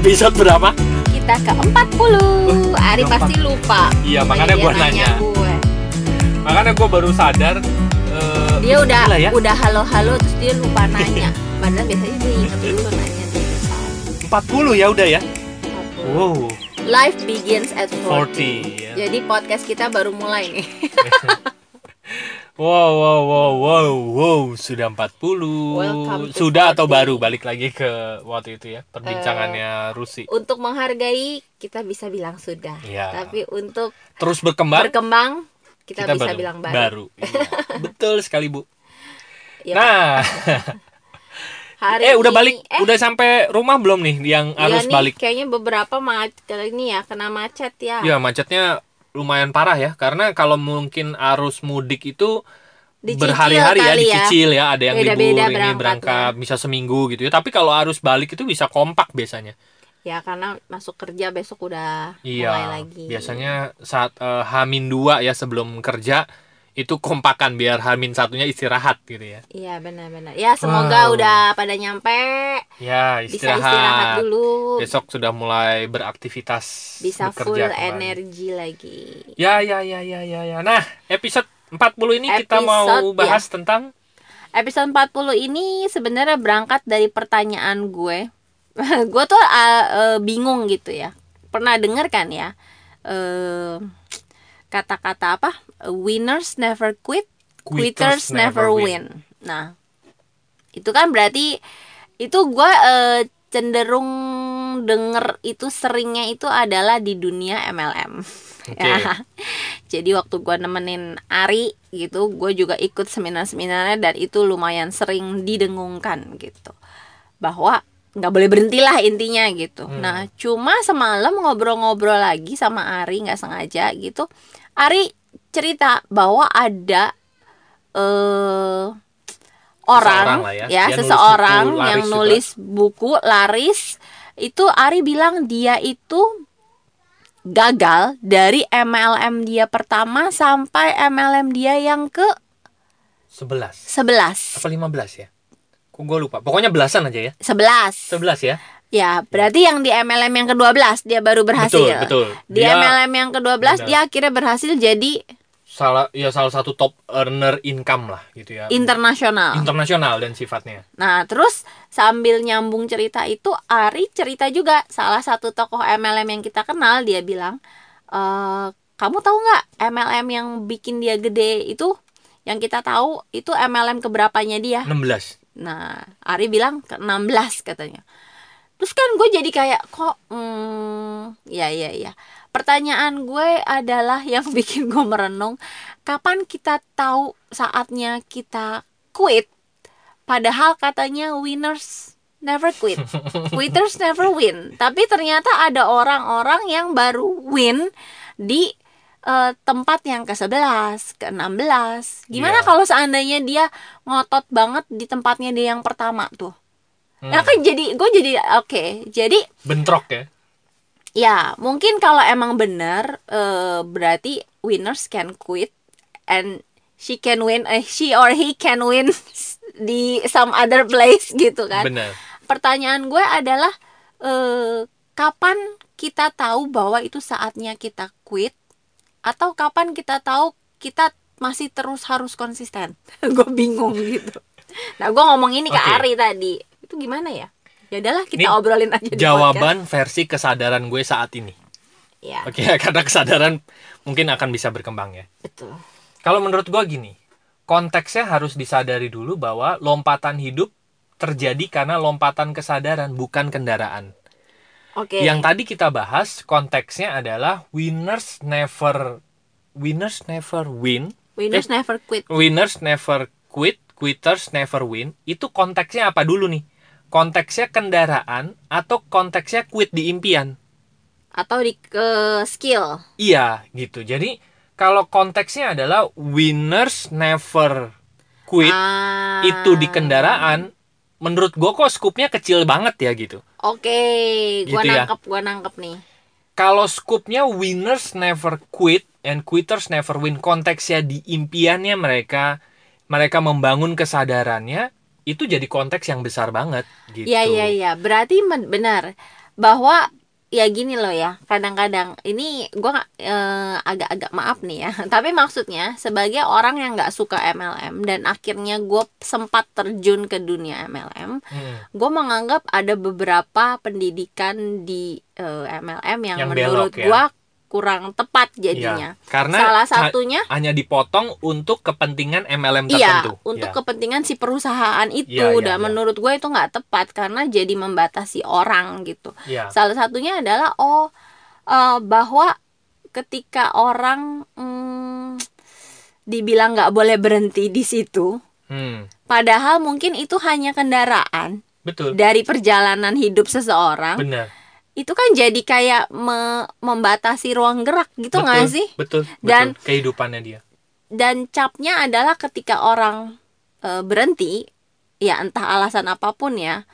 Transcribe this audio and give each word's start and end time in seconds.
episode 0.00 0.32
berapa? 0.34 0.72
Kita 1.12 1.34
ke 1.38 1.52
40 1.52 2.72
Ari 2.72 3.04
keempat. 3.04 3.08
pasti 3.12 3.34
lupa 3.36 3.92
Iya, 4.00 4.24
makanya 4.24 4.56
Dia 4.56 4.62
gua 4.62 4.72
nanya. 4.74 5.08
gue. 5.18 5.52
Makanya 6.40 6.72
gue 6.72 6.88
baru 6.88 7.10
sadar 7.12 7.56
eh, 7.60 8.56
Dia 8.60 8.76
udah 8.80 9.04
ya. 9.14 9.30
udah 9.30 9.54
halo-halo 9.54 10.16
Terus 10.16 10.34
dia 10.40 10.52
lupa 10.56 10.88
nanya 10.88 11.28
Padahal 11.60 11.84
biasanya 11.84 12.16
dia 12.18 12.32
inget 12.34 12.52
dulu 12.58 12.88
nanya 12.88 13.24
di 13.28 13.40
pesawat 13.44 14.42
40 14.48 14.80
ya 14.80 14.86
udah 14.88 15.06
ya. 15.06 15.20
40. 15.20 16.16
Wow, 16.16 16.34
Life 16.80 17.18
begins 17.22 17.70
at 17.70 17.92
40, 17.92 18.08
40 18.72 18.80
ya. 18.80 18.92
Jadi 18.96 19.18
podcast 19.22 19.62
kita 19.62 19.86
baru 19.86 20.10
mulai 20.10 20.48
nih 20.50 20.66
Wow, 22.60 22.92
wow, 22.92 23.20
wow, 23.24 23.52
wow, 23.56 23.90
wow, 24.12 24.40
sudah 24.52 24.92
40. 24.92 25.80
Welcome 25.80 26.28
to 26.28 26.36
Sudah 26.36 26.76
atau 26.76 26.84
40. 26.84 26.92
baru 26.92 27.14
balik 27.16 27.48
lagi 27.48 27.72
ke 27.72 28.20
waktu 28.20 28.60
itu 28.60 28.76
ya, 28.76 28.84
perbincangannya 28.84 29.96
Rusi. 29.96 30.28
Untuk 30.28 30.60
menghargai 30.60 31.40
kita 31.56 31.80
bisa 31.80 32.12
bilang 32.12 32.36
sudah 32.36 32.76
Iya. 32.84 33.16
Tapi 33.16 33.48
untuk 33.48 33.96
Terus 34.20 34.44
berkembang 34.44 34.92
berkembang 34.92 35.48
kita, 35.88 36.04
bisa 36.12 36.36
baru, 36.36 36.36
bilang 36.36 36.58
baru, 36.60 37.08
Iya. 37.16 37.48
Betul 37.88 38.20
sekali, 38.20 38.52
Bu. 38.52 38.68
Ya, 39.64 39.80
Nah, 39.80 40.20
hari 41.88 42.12
eh 42.12 42.14
udah 42.20 42.28
balik, 42.28 42.60
eh, 42.60 42.84
udah 42.84 42.96
sampai 43.00 43.48
rumah 43.48 43.80
belum 43.80 44.04
nih 44.04 44.16
yang 44.20 44.52
Iya 44.52 44.60
harus 44.68 44.84
nih, 44.84 44.92
balik? 44.92 45.14
Kayaknya 45.16 45.46
beberapa 45.48 45.96
macet 45.96 46.44
ini 46.44 46.92
ya 46.92 47.08
kena 47.08 47.32
macet 47.32 47.72
ya. 47.80 48.04
Ya, 48.04 48.20
macetnya 48.20 48.84
lumayan 49.18 49.50
parah 49.56 49.76
ya, 49.78 49.90
karena 50.02 50.32
kalau 50.38 50.56
mungkin 50.60 51.06
arus 51.18 51.62
mudik 51.66 52.00
itu 52.12 52.44
berhari-hari 53.02 53.80
ya 53.80 53.94
ya. 53.94 53.96
dicicil 54.00 54.48
ya, 54.58 54.64
ada 54.74 54.84
yang 54.92 54.98
Beda-beda 55.00 55.44
libur 55.44 55.50
ini 55.50 55.72
berangkatnya. 55.74 55.78
berangkat 55.80 56.32
bisa 56.42 56.54
seminggu 56.60 57.00
gitu 57.12 57.22
ya. 57.26 57.32
Tapi 57.32 57.48
kalau 57.56 57.72
arus 57.74 57.98
balik 58.00 58.28
itu 58.36 58.44
bisa 58.46 58.66
kompak 58.70 59.08
biasanya. 59.18 59.54
Ya 60.00 60.24
karena 60.24 60.56
masuk 60.72 60.96
kerja 60.96 61.28
besok 61.28 61.68
udah 61.68 62.16
Iya, 62.24 62.48
mulai 62.48 62.64
lagi. 62.80 63.00
biasanya 63.10 63.50
saat 63.90 64.12
eh, 64.20 64.44
Hamin 64.52 64.84
2 64.92 65.14
ya 65.26 65.32
sebelum 65.32 65.68
kerja 65.80 66.28
itu 66.72 66.96
kompakan 66.96 67.58
biar 67.58 67.82
Hamin 67.82 68.14
satunya 68.14 68.46
istirahat 68.46 69.02
gitu 69.02 69.20
ya. 69.20 69.42
Iya 69.50 69.82
benar-benar. 69.82 70.38
Ya 70.38 70.54
semoga 70.54 71.10
Wow. 71.10 71.18
udah 71.18 71.38
pada 71.52 71.74
nyampe. 71.74 72.14
Ya, 72.78 73.20
Bisa 73.26 73.36
istirahat. 73.36 73.58
istirahat 73.60 74.08
dulu. 74.22 74.48
Besok 74.78 75.04
sudah 75.10 75.34
mulai 75.34 75.90
beraktivitas 75.90 76.64
Bisa 77.02 77.34
full 77.34 77.58
kembali. 77.58 77.74
energi 77.74 78.48
lagi. 78.54 79.00
Ya, 79.34 79.58
ya, 79.60 79.82
ya, 79.82 80.00
ya, 80.00 80.22
ya, 80.22 80.40
ya. 80.46 80.58
Nah, 80.62 80.80
episode 81.06 81.46
40 81.70 82.18
ini 82.18 82.28
kita 82.38 82.62
mau 82.62 82.86
Episode, 82.86 83.14
bahas 83.14 83.44
tentang 83.46 83.82
Episode 84.50 84.90
40 84.90 85.34
ini 85.36 85.86
sebenarnya 85.86 86.34
berangkat 86.34 86.82
dari 86.82 87.06
pertanyaan 87.06 87.90
gue. 87.94 88.30
gue 89.14 89.24
tuh 89.26 89.38
uh, 89.38 89.84
uh, 89.90 90.18
bingung 90.18 90.66
gitu 90.66 90.90
ya. 90.90 91.14
Pernah 91.50 91.78
denger 91.78 92.06
kan 92.10 92.30
ya? 92.30 92.54
eh, 93.00 93.80
kata-kata 94.70 95.36
apa? 95.36 95.50
Winners 95.90 96.56
never 96.56 96.94
quit, 96.94 97.26
quitters, 97.66 98.30
never 98.30 98.70
win. 98.70 99.26
Nah, 99.42 99.74
itu 100.70 100.90
kan 100.94 101.10
berarti 101.10 101.58
itu 102.20 102.38
gue 102.52 102.70
eh, 102.70 103.26
cenderung 103.50 104.08
denger 104.86 105.42
itu 105.42 105.66
seringnya 105.68 106.30
itu 106.30 106.46
adalah 106.46 107.02
di 107.02 107.18
dunia 107.18 107.66
MLM. 107.74 108.22
Oke. 108.70 108.78
Ya. 108.86 109.26
Jadi 109.90 110.14
waktu 110.14 110.36
gue 110.46 110.56
nemenin 110.62 111.18
Ari 111.26 111.74
gitu, 111.90 112.30
gue 112.30 112.54
juga 112.54 112.78
ikut 112.78 113.10
seminar-seminarnya 113.10 113.98
dan 113.98 114.14
itu 114.14 114.46
lumayan 114.46 114.94
sering 114.94 115.42
didengungkan 115.42 116.38
gitu, 116.38 116.70
bahwa 117.42 117.82
nggak 118.14 118.30
boleh 118.30 118.48
berhentilah 118.52 119.02
intinya 119.02 119.48
gitu. 119.50 119.90
Hmm. 119.90 119.98
Nah, 119.98 120.18
cuma 120.38 120.76
semalam 120.86 121.34
ngobrol-ngobrol 121.34 122.20
lagi 122.20 122.54
sama 122.54 123.02
Ari 123.02 123.26
nggak 123.26 123.40
sengaja 123.40 123.90
gitu, 123.98 124.30
Ari 124.80 125.12
cerita 125.52 126.00
bahwa 126.08 126.48
ada 126.48 127.12
eh 127.92 128.86
orang 129.84 130.40
Seseorang 130.40 130.40
ya. 130.54 130.66
ya, 130.66 130.68
Dia 130.70 130.84
nulis 130.86 130.96
seseorang 130.96 131.64
buku 131.66 131.82
yang 131.84 132.00
juga. 132.00 132.12
nulis 132.14 132.46
buku 132.56 133.10
laris 133.20 133.80
itu 134.38 134.64
Ari 134.64 135.00
bilang 135.02 135.44
dia 135.44 135.76
itu 135.76 136.22
gagal 137.42 138.16
dari 138.20 138.64
MLM 138.68 139.44
dia 139.44 139.64
pertama 139.66 140.28
sampai 140.30 140.92
MLM 141.08 141.50
dia 141.50 141.76
yang 141.76 142.06
ke 142.06 142.24
11 143.28 143.72
11 143.74 144.58
apa 144.58 144.66
15 144.66 145.20
ya? 145.20 145.28
Kok 145.90 146.02
gue 146.02 146.18
lupa. 146.18 146.40
Pokoknya 146.40 146.72
belasan 146.72 147.04
aja 147.04 147.20
ya. 147.20 147.32
11 147.36 148.16
11 148.16 148.48
ya. 148.48 148.56
Ya 148.90 149.22
berarti 149.24 149.64
yang 149.64 149.80
di 149.80 149.88
MLM 149.88 150.34
yang 150.34 150.48
ke-12 150.50 151.06
dia 151.06 151.22
baru 151.22 151.46
berhasil 151.46 151.78
Betul, 151.78 152.26
betul. 152.26 152.26
di 152.46 152.60
Dia- 152.60 152.74
MLM 152.74 153.10
yang 153.10 153.30
ke-12 153.30 153.58
Benar. 153.58 153.86
dia 153.86 153.98
akhirnya 154.02 154.32
berhasil 154.32 154.72
jadi 154.74 155.14
Salah 155.62 156.10
ya 156.10 156.34
salah 156.34 156.50
satu 156.50 156.74
top 156.74 156.98
earner 157.06 157.62
income 157.62 158.10
lah 158.10 158.26
gitu 158.34 158.58
ya. 158.58 158.66
internasional 158.68 159.54
Internasional 159.54 160.18
dan 160.18 160.34
sifatnya. 160.34 160.82
Nah, 160.98 161.22
terus 161.24 161.62
sambil 161.86 162.42
nyambung 162.42 162.90
cerita 162.90 163.22
itu, 163.24 163.54
Ari 163.64 164.10
cerita 164.10 164.50
juga 164.50 164.82
salah 164.90 165.22
satu 165.22 165.54
tokoh 165.54 165.78
MLM 165.78 166.26
yang 166.26 166.42
kita 166.42 166.66
kenal, 166.66 167.06
dia 167.06 167.22
bilang, 167.22 167.62
e, 168.04 168.20
kamu 168.98 169.18
tahu 169.22 169.36
nggak 169.38 169.64
MLM 169.86 170.26
yang 170.28 170.46
bikin 170.66 170.98
dia 170.98 171.14
gede 171.14 171.62
itu? 171.64 171.94
Yang 172.42 172.66
kita 172.66 172.82
tahu 172.82 173.22
itu 173.30 173.54
MLM 173.54 174.02
keberapanya 174.02 174.58
dia. 174.58 174.82
16. 174.82 175.38
Nah, 175.54 176.02
Ari 176.26 176.50
bilang 176.50 176.82
ke 176.82 176.98
16 176.98 177.62
katanya. 177.62 178.02
Terus 178.80 178.96
kan 178.96 179.08
gue 179.20 179.28
jadi 179.28 179.50
kayak 179.52 179.82
kok, 179.92 180.16
hmm, 180.32 181.36
ya 181.44 181.68
ya 181.68 181.92
ya. 181.92 182.12
Pertanyaan 182.48 183.28
gue 183.28 183.60
adalah 183.62 184.24
yang 184.24 184.48
bikin 184.56 184.88
gue 184.88 185.04
merenung, 185.04 185.60
kapan 186.02 186.48
kita 186.48 186.80
tahu 186.96 187.36
saatnya 187.52 188.24
kita 188.24 188.82
quit? 189.12 189.52
Padahal 190.24 190.80
katanya 190.80 191.36
winners 191.36 192.16
never 192.40 192.72
quit, 192.72 192.96
quitters 193.52 194.00
never 194.00 194.32
win. 194.32 194.72
Tapi 194.80 195.04
ternyata 195.04 195.50
ada 195.60 195.84
orang-orang 195.84 196.72
yang 196.72 196.96
baru 196.96 197.26
win 197.44 197.92
di 198.40 198.72
eh, 199.20 199.52
tempat 199.68 200.00
yang 200.08 200.24
ke-11, 200.24 201.20
ke-16. 201.20 202.32
Gimana 202.32 202.62
Iya. 202.62 202.64
kalau 202.64 202.84
seandainya 202.88 203.44
dia 203.44 203.64
ngotot 204.08 204.48
banget 204.48 204.88
di 204.88 205.04
tempatnya 205.04 205.52
dia 205.52 205.76
yang 205.76 205.84
pertama 205.84 206.24
tuh? 206.32 206.56
Hmm. 207.20 207.30
Nah 207.36 207.44
kan 207.44 207.60
jadi 207.60 207.94
gue 207.94 208.08
jadi 208.16 208.32
oke. 208.60 208.84
Jadi 209.12 209.38
Bentrok 209.64 210.08
ya. 210.08 210.22
ya 211.12 211.36
mungkin 211.60 212.00
kalau 212.00 212.24
emang 212.24 212.56
benar 212.56 213.20
eh, 213.28 213.84
berarti 213.84 214.40
winners 214.64 215.04
can 215.06 215.36
quit 215.36 215.68
and 216.24 216.64
she 216.96 217.20
can 217.20 217.44
win 217.44 217.68
eh, 217.68 217.84
she 217.84 218.16
or 218.16 218.32
he 218.32 218.56
can 218.56 218.80
win 218.80 219.12
di 219.88 220.24
some 220.24 220.56
other 220.56 220.88
place 220.88 221.32
gitu 221.36 221.68
kan. 221.68 221.92
Benar. 221.92 222.16
Pertanyaan 222.48 223.12
gue 223.12 223.20
adalah 223.20 223.72
eh, 224.24 224.88
kapan 225.12 225.56
kita 226.00 226.32
tahu 226.32 226.72
bahwa 226.72 227.04
itu 227.04 227.20
saatnya 227.20 227.76
kita 227.76 228.08
quit 228.24 228.56
atau 229.20 229.52
kapan 229.52 229.92
kita 229.92 230.24
tahu 230.24 230.56
kita 230.80 231.12
masih 231.36 231.68
terus 231.68 232.08
harus 232.08 232.32
konsisten? 232.32 232.96
gue 233.36 233.48
bingung 233.52 233.92
gitu. 233.92 234.40
Nah 234.96 235.12
gue 235.12 235.20
ngomong 235.20 235.52
ini 235.52 235.68
ke 235.68 235.76
Oke. 235.76 235.92
Ari 236.00 236.12
tadi 236.16 236.69
itu 236.90 236.98
gimana 236.98 237.30
ya? 237.30 237.54
Ya 237.86 238.02
udahlah 238.02 238.26
kita 238.26 238.42
Ini 238.42 238.46
obrolin 238.50 238.90
aja. 238.90 239.10
Jawaban 239.14 239.86
versi 239.86 240.26
kesadaran 240.26 240.90
gue 240.90 241.02
saat 241.02 241.30
ini. 241.38 241.54
Ya, 242.18 242.42
Oke, 242.44 242.66
karena 242.82 243.00
kesadaran 243.00 243.54
mungkin 244.02 244.26
akan 244.28 244.50
bisa 244.50 244.74
berkembang 244.74 245.14
ya. 245.14 245.24
betul. 245.38 245.72
Kalau 246.20 246.42
menurut 246.42 246.68
gue 246.68 246.82
gini, 246.84 247.14
konteksnya 247.64 248.28
harus 248.28 248.58
disadari 248.58 249.08
dulu 249.08 249.40
bahwa 249.40 249.80
lompatan 249.80 250.36
hidup 250.36 250.68
terjadi 251.16 251.64
karena 251.70 251.96
lompatan 251.96 252.52
kesadaran 252.52 253.14
bukan 253.14 253.48
kendaraan. 253.48 254.12
Oke. 254.98 255.22
Yang 255.22 255.38
tadi 255.40 255.62
kita 255.64 255.88
bahas 255.88 256.42
konteksnya 256.42 257.14
adalah 257.16 257.64
winners 257.70 258.42
never 258.42 259.22
winners 259.72 260.26
never 260.26 260.66
win, 260.66 261.14
Winners 261.38 261.70
never 261.72 261.96
quit. 262.04 262.28
winners 262.28 262.82
never 262.84 263.30
quit, 263.48 263.80
quitters 263.96 264.52
never 264.52 264.84
win. 264.84 265.16
Itu 265.24 265.48
konteksnya 265.48 266.12
apa 266.12 266.26
dulu 266.26 266.50
nih? 266.52 266.66
Konteksnya 267.10 267.66
kendaraan 267.68 268.54
atau 268.70 269.02
konteksnya 269.02 269.66
quit 269.66 269.90
di 269.90 270.06
impian? 270.08 270.54
Atau 271.34 271.58
di 271.58 271.74
ke 271.74 272.40
skill. 272.46 273.02
Iya, 273.18 273.66
gitu. 273.74 274.06
Jadi 274.06 274.38
kalau 274.78 275.10
konteksnya 275.10 275.74
adalah 275.74 276.06
winners 276.14 277.10
never 277.10 277.90
quit 278.46 278.70
Ah. 278.70 279.42
itu 279.42 279.74
di 279.74 279.86
kendaraan, 279.86 280.70
menurut 281.18 281.54
gue 281.54 281.70
kok 281.70 281.90
skupnya 281.90 282.30
kecil 282.30 282.62
banget 282.62 282.94
ya 282.98 283.10
gitu. 283.12 283.42
Oke, 283.60 283.98
gua 284.70 284.80
Gitu 284.82 284.86
ya. 284.88 285.04
nangkep, 285.04 285.20
gua 285.26 285.40
nangkep 285.42 285.74
nih. 285.76 285.96
Kalau 286.54 286.86
skupnya 286.86 287.42
winners 287.44 288.14
never 288.14 288.62
quit 288.70 289.04
and 289.20 289.42
quitters 289.42 289.90
never 289.90 290.16
win, 290.16 290.38
konteksnya 290.38 291.02
di 291.02 291.20
impiannya 291.26 291.94
mereka, 291.94 292.58
mereka 293.06 293.42
membangun 293.42 293.92
kesadarannya, 293.94 294.92
itu 295.30 295.46
jadi 295.46 295.66
konteks 295.70 296.10
yang 296.10 296.20
besar 296.26 296.50
banget 296.50 296.82
gitu. 297.14 297.30
Iya 297.30 297.42
iya 297.46 297.66
iya, 297.70 297.90
berarti 297.94 298.42
benar. 298.66 299.14
bahwa 299.54 300.08
ya 300.50 300.66
gini 300.66 300.98
loh 300.98 301.14
ya 301.14 301.38
kadang-kadang 301.46 302.18
ini 302.26 302.66
gue 302.74 302.90
eh, 303.22 303.76
agak-agak 303.86 304.34
maaf 304.34 304.66
nih 304.66 304.82
ya 304.82 304.90
tapi 305.14 305.30
maksudnya 305.30 305.94
sebagai 305.94 306.42
orang 306.42 306.74
yang 306.74 306.98
nggak 306.98 307.14
suka 307.14 307.38
MLM 307.54 308.02
dan 308.02 308.26
akhirnya 308.26 308.82
gue 308.82 309.06
sempat 309.22 309.70
terjun 309.78 310.26
ke 310.26 310.42
dunia 310.42 310.90
MLM 310.90 311.38
Hmm. 311.46 311.76
gue 311.94 312.10
menganggap 312.10 312.66
ada 312.66 312.98
beberapa 312.98 313.78
pendidikan 313.78 314.82
di 314.82 315.22
eh, 315.38 315.66
MLM 315.78 316.18
yang, 316.26 316.38
Yang 316.42 316.48
menurut 316.50 316.90
belok 316.90 316.94
ya. 316.98 317.06
gue 317.06 317.22
kurang 317.70 318.10
tepat 318.12 318.50
jadinya 318.58 319.14
Iya. 319.14 319.30
Karena 319.30 319.56
salah 319.56 319.86
ha- 319.86 319.92
satunya 320.10 320.42
hanya 320.48 320.70
dipotong 320.70 321.38
untuk 321.40 321.80
kepentingan 321.80 322.42
MLM 322.44 322.90
Iya, 322.90 323.22
tertentu. 323.22 323.38
untuk 323.46 323.70
Iya. 323.70 323.76
kepentingan 323.78 324.22
si 324.22 324.34
perusahaan 324.34 325.06
itu 325.08 325.30
Iya, 325.30 325.54
iya, 325.54 325.62
dan 325.64 325.78
iya. 325.78 325.84
menurut 325.86 326.18
gue 326.18 326.32
itu 326.32 326.44
nggak 326.44 326.70
tepat 326.74 327.06
karena 327.10 327.46
jadi 327.46 327.70
membatasi 327.72 328.42
orang 328.42 329.06
gitu. 329.06 329.30
Iya. 329.46 329.70
Salah 329.70 329.94
satunya 329.94 330.36
adalah 330.36 330.74
oh 330.76 331.14
eh, 331.62 331.98
bahwa 332.00 332.58
ketika 333.08 333.70
orang 333.72 334.42
mm, 334.52 335.38
dibilang 336.24 336.74
nggak 336.74 336.90
boleh 336.90 337.16
berhenti 337.16 337.66
di 337.68 337.82
situ, 337.82 338.38
Hmm. 338.66 339.06
padahal 339.24 339.78
mungkin 339.78 340.14
itu 340.14 340.38
hanya 340.40 340.70
kendaraan 340.70 341.62
Betul. 341.80 342.14
dari 342.14 342.42
perjalanan 342.42 343.14
hidup 343.14 343.46
seseorang, 343.46 344.14
Benar. 344.16 344.46
Itu 345.00 345.10
kan 345.10 345.28
jadi 345.32 345.60
kayak 345.62 346.02
me- 346.10 346.68
membatasi 346.78 347.52
ruang 347.52 347.80
gerak 347.80 348.12
gitu 348.14 348.36
nggak 348.36 348.68
sih? 348.68 348.86
Betul. 348.94 349.24
Betul. 349.24 349.40
Dan- 349.42 349.74
kehidupannya 349.78 350.40
dia. 350.40 350.60
dan 351.08 351.48
capnya 351.48 352.04
adalah 352.04 352.36
ketika 352.36 352.86
orang 352.86 353.34
e, 353.80 353.98
berhenti 354.00 354.62
ya 355.18 355.40
entah 355.40 355.66
alasan 355.72 356.06
apa 356.06 356.30
pun 356.30 356.54
ya 356.54 356.86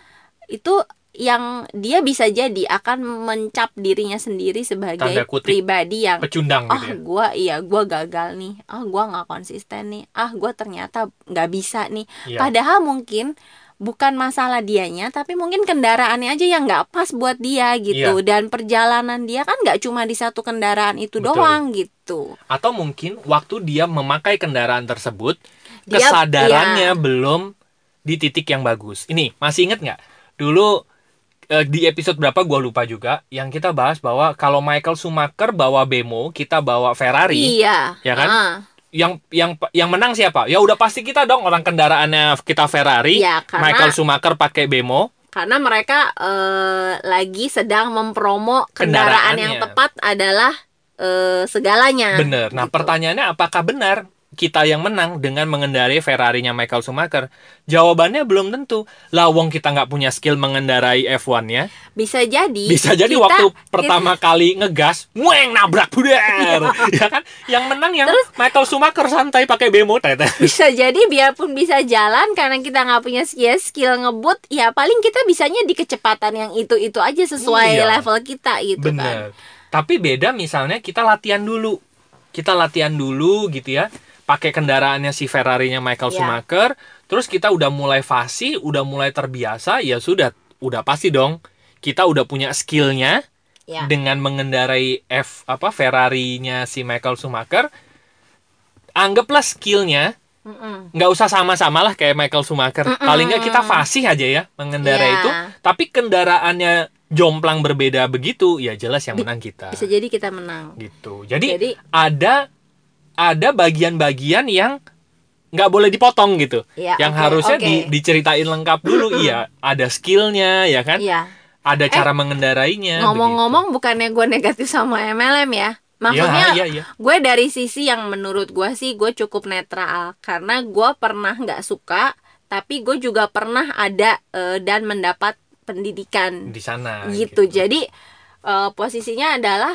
itu 0.47 0.81
yang 1.12 1.44
dia 1.73 2.00
bisa 2.00 2.25
jadi 2.26 2.64
akan 2.70 3.00
mencap 3.25 3.73
dirinya 3.75 4.17
sendiri 4.17 4.61
sebagai 4.62 5.12
pribadi 5.41 6.05
yang 6.05 6.20
Pecundang 6.20 6.64
ah 6.67 6.76
gitu 6.79 6.93
ya. 6.93 6.97
gua 6.99 7.26
iya 7.35 7.56
gua 7.61 7.85
gagal 7.85 8.37
nih 8.37 8.56
ah 8.67 8.85
gua 8.85 9.05
nggak 9.06 9.26
konsisten 9.26 9.85
nih 9.91 10.05
ah 10.12 10.32
gua 10.32 10.53
ternyata 10.53 11.08
nggak 11.25 11.49
bisa 11.50 11.88
nih 11.88 12.05
Iya. 12.26 12.38
padahal 12.38 12.81
mungkin 12.81 13.37
bukan 13.76 14.17
masalah 14.17 14.64
dianya 14.64 15.12
tapi 15.12 15.37
mungkin 15.37 15.61
kendaraannya 15.62 16.32
aja 16.32 16.46
yang 16.49 16.64
nggak 16.64 16.88
pas 16.88 17.12
buat 17.12 17.37
dia 17.37 17.76
gitu 17.76 18.25
dan 18.25 18.49
perjalanan 18.49 19.28
dia 19.28 19.44
kan 19.44 19.56
nggak 19.61 19.84
cuma 19.84 20.08
di 20.08 20.17
satu 20.17 20.40
kendaraan 20.40 20.96
itu 20.96 21.20
Betul. 21.20 21.37
doang 21.37 21.62
gitu 21.70 22.40
Atau 22.49 22.73
mungkin 22.73 23.20
waktu 23.23 23.61
dia 23.61 23.84
memakai 23.84 24.40
kendaraan 24.40 24.88
tersebut 24.88 25.37
Dia- 25.84 26.00
kesadarannya 26.00 26.90
iya. 26.93 26.99
belum 26.99 27.52
di 28.00 28.14
titik 28.17 28.46
yang 28.46 28.62
bagus. 28.62 29.02
Ini 29.06 29.34
masih 29.37 29.67
inget 29.67 29.82
nggak? 29.82 29.99
Dulu 30.38 30.87
eh, 31.46 31.67
di 31.67 31.84
episode 31.84 32.14
berapa 32.17 32.38
gue 32.43 32.58
lupa 32.62 32.87
juga 32.87 33.26
yang 33.29 33.50
kita 33.50 33.75
bahas 33.75 33.99
bahwa 33.99 34.31
kalau 34.32 34.62
Michael 34.62 34.94
Schumacher 34.94 35.50
bawa 35.50 35.82
bemo, 35.82 36.31
kita 36.31 36.62
bawa 36.62 36.94
Ferrari. 36.94 37.58
iya 37.58 37.99
Ya 38.00 38.14
kan? 38.14 38.29
Ah. 38.31 38.55
Yang 38.96 39.12
yang 39.28 39.50
yang 39.76 39.93
menang 39.93 40.16
siapa? 40.16 40.48
Ya 40.48 40.56
udah 40.64 40.81
pasti 40.81 41.04
kita 41.04 41.28
dong 41.28 41.44
orang 41.44 41.60
kendaraannya 41.60 42.40
kita 42.40 42.64
Ferrari. 42.64 43.20
Iya, 43.20 43.44
karena- 43.44 43.62
Michael 43.69 43.93
Schumacher 43.93 44.34
pakai 44.40 44.64
bemo. 44.66 45.12
karena 45.37 45.60
mereka 45.60 46.16
eh, 46.16 46.96
lagi 47.04 47.52
sedang 47.52 47.93
mempromo 47.93 48.64
kendaraan 48.72 49.37
yang 49.37 49.60
tepat 49.60 49.93
adalah 50.00 50.56
eh, 50.96 51.44
segalanya. 51.44 52.16
Bener. 52.16 52.56
Nah, 52.56 52.64
gitu. 52.64 52.72
pertanyaannya 52.72 53.37
apakah 53.37 53.60
benar 53.60 54.08
kita 54.37 54.62
yang 54.62 54.79
menang 54.79 55.17
dengan 55.17 55.49
mengendarai 55.49 55.99
Ferrari-nya 55.99 56.53
Michael 56.53 56.85
Schumacher? 56.85 57.33
Jawabannya 57.65 58.23
belum 58.23 58.53
tentu. 58.53 58.85
Lah 59.09 59.27
wong 59.27 59.49
kita 59.49 59.73
nggak 59.73 59.88
punya 59.88 60.09
skill 60.09 60.37
mengendarai 60.37 61.09
F1-nya. 61.11 61.73
bisa 61.91 62.21
jadi. 62.23 62.65
Bisa 62.69 62.93
jadi 62.93 63.09
kita- 63.09 63.25
waktu 63.25 63.47
kita- 63.49 63.65
pertama 63.75 64.12
kali 64.15 64.55
ngegas, 64.55 65.09
mueng 65.11 65.50
nabrak 65.50 65.88
buder. 65.88 66.69
ya 66.94 67.09
kan? 67.09 67.25
Yang 67.47 67.65
menang 67.67 67.93
yang 67.93 68.09
Michael 68.35 68.62
Schumacher 68.62 69.09
santai 69.09 69.43
pakai 69.43 69.73
bemo 69.73 69.97
tete. 69.97 70.29
bisa 70.44 70.69
jadi 70.69 71.00
biarpun 71.03 71.50
bisa 71.50 71.81
jalan 71.81 72.31
karena 72.32 72.61
kita 72.61 72.85
nggak 72.85 73.00
punya 73.00 73.25
skill 73.25 73.56
skill 73.56 73.97
ngebut, 73.97 74.44
ya 74.47 74.71
paling 74.71 75.00
kita 75.00 75.25
bisanya 75.25 75.65
di 75.65 75.73
kecepatan 75.73 76.37
yang 76.37 76.50
itu 76.53 76.77
itu 76.77 77.00
aja 77.00 77.25
sesuai 77.25 77.69
Iya. 77.75 77.89
level 77.97 78.21
kita 78.21 78.61
gitu 78.61 78.93
kan. 78.93 79.32
Bener. 79.32 79.32
Tapi 79.67 79.97
beda 79.97 80.31
misalnya 80.31 80.79
kita 80.79 81.00
latihan 81.00 81.41
dulu. 81.41 81.81
Kita 82.29 82.53
latihan 82.53 82.93
dulu 82.93 83.49
gitu 83.49 83.73
ya. 83.73 83.89
Pakai 84.26 84.50
kendaraannya 84.50 85.14
si 85.14 85.25
Ferrari-nya 85.25 85.78
Michael 85.78 86.11
Iya. 86.11 86.17
Schumacher. 86.19 86.69
Terus 87.06 87.31
kita 87.31 87.55
udah 87.55 87.70
mulai 87.70 88.02
fasih, 88.02 88.58
udah 88.58 88.82
mulai 88.82 89.14
terbiasa, 89.14 89.78
ya 89.81 90.02
sudah, 90.02 90.34
udah 90.58 90.82
pasti 90.82 91.08
dong. 91.08 91.38
Kita 91.78 92.02
udah 92.05 92.26
punya 92.26 92.50
skillnya 92.50 93.23
Ya. 93.67 93.87
dengan 93.87 94.19
mengendarai 94.19 95.02
F 95.06 95.43
apa 95.44 95.70
Ferrari-nya 95.70 96.67
si 96.67 96.82
Michael 96.82 97.14
Schumacher. 97.14 97.70
Anggaplah 98.90 99.43
skillnya 99.43 100.14
Mm-mm. 100.43 100.94
nggak 100.94 101.11
usah 101.11 101.26
sama-sama 101.26 101.82
lah 101.82 101.94
kayak 101.94 102.14
Michael 102.14 102.46
Schumacher. 102.46 102.87
Mm-mm. 102.87 103.02
Paling 103.02 103.26
nggak 103.26 103.43
kita 103.43 103.61
fasih 103.62 104.06
aja 104.06 104.26
ya 104.26 104.43
mengendarai 104.55 105.02
Iya. 105.05 105.19
itu. 105.19 105.31
Tapi 105.61 105.90
kendaraannya 105.90 106.75
jomplang 107.06 107.62
berbeda 107.62 108.06
begitu, 108.06 108.58
ya 108.58 108.75
jelas 108.75 109.02
yang 109.05 109.19
menang 109.19 109.38
kita. 109.38 109.70
Bisa 109.70 109.87
jadi 109.87 110.06
kita 110.06 110.31
menang. 110.31 110.75
Gitu. 110.75 111.26
Jadi, 111.26 111.46
Jadi 111.55 111.70
ada 111.90 112.46
ada 113.17 113.51
bagian-bagian 113.51 114.47
yang 114.47 114.79
nggak 115.51 115.71
boleh 115.73 115.89
dipotong 115.89 116.37
gitu. 116.37 116.69
Ya, 116.77 117.01
yang 117.01 117.17
oke, 117.17 117.21
harusnya 117.21 117.57
oke. 117.57 117.65
di- 117.65 117.85
diceritain 117.89 118.45
lengkap 118.45 118.81
dulu. 118.85 119.17
iya, 119.19 119.49
ada 119.65 119.89
skillnya 119.89 120.69
ya 120.69 120.85
kan. 120.85 121.01
iya. 121.01 121.27
Ada 121.67 121.91
cara 121.91 122.15
mengendarainya. 122.15 123.03
Ngomong-ngomong 123.03 123.75
bukannya 123.75 124.15
gue 124.15 124.27
negatif 124.31 124.71
sama 124.71 125.03
MLM 125.11 125.51
ya. 125.51 125.75
Maksudnya 125.99 126.55
Iya, 126.55 126.63
iya, 126.63 126.67
iya. 126.79 126.83
gue 126.95 127.17
dari 127.19 127.49
sisi 127.51 127.89
yang 127.89 128.07
menurut 128.07 128.53
gue 128.55 128.71
sih 128.77 128.95
gue 128.95 129.11
cukup 129.17 129.49
netral 129.49 130.15
karena 130.23 130.61
gue 130.63 130.91
pernah 131.01 131.33
nggak 131.35 131.65
suka 131.65 132.13
tapi 132.47 132.85
gue 132.85 133.01
juga 133.03 133.27
pernah 133.27 133.73
ada 133.75 134.21
eh, 134.31 134.61
dan 134.63 134.87
mendapat 134.87 135.35
pendidikan 135.67 136.53
di 136.55 136.61
sana. 136.63 137.09
gitu. 137.11 137.49
Jadi 137.49 137.83
eh, 138.45 138.69
posisinya 138.77 139.35
adalah 139.35 139.75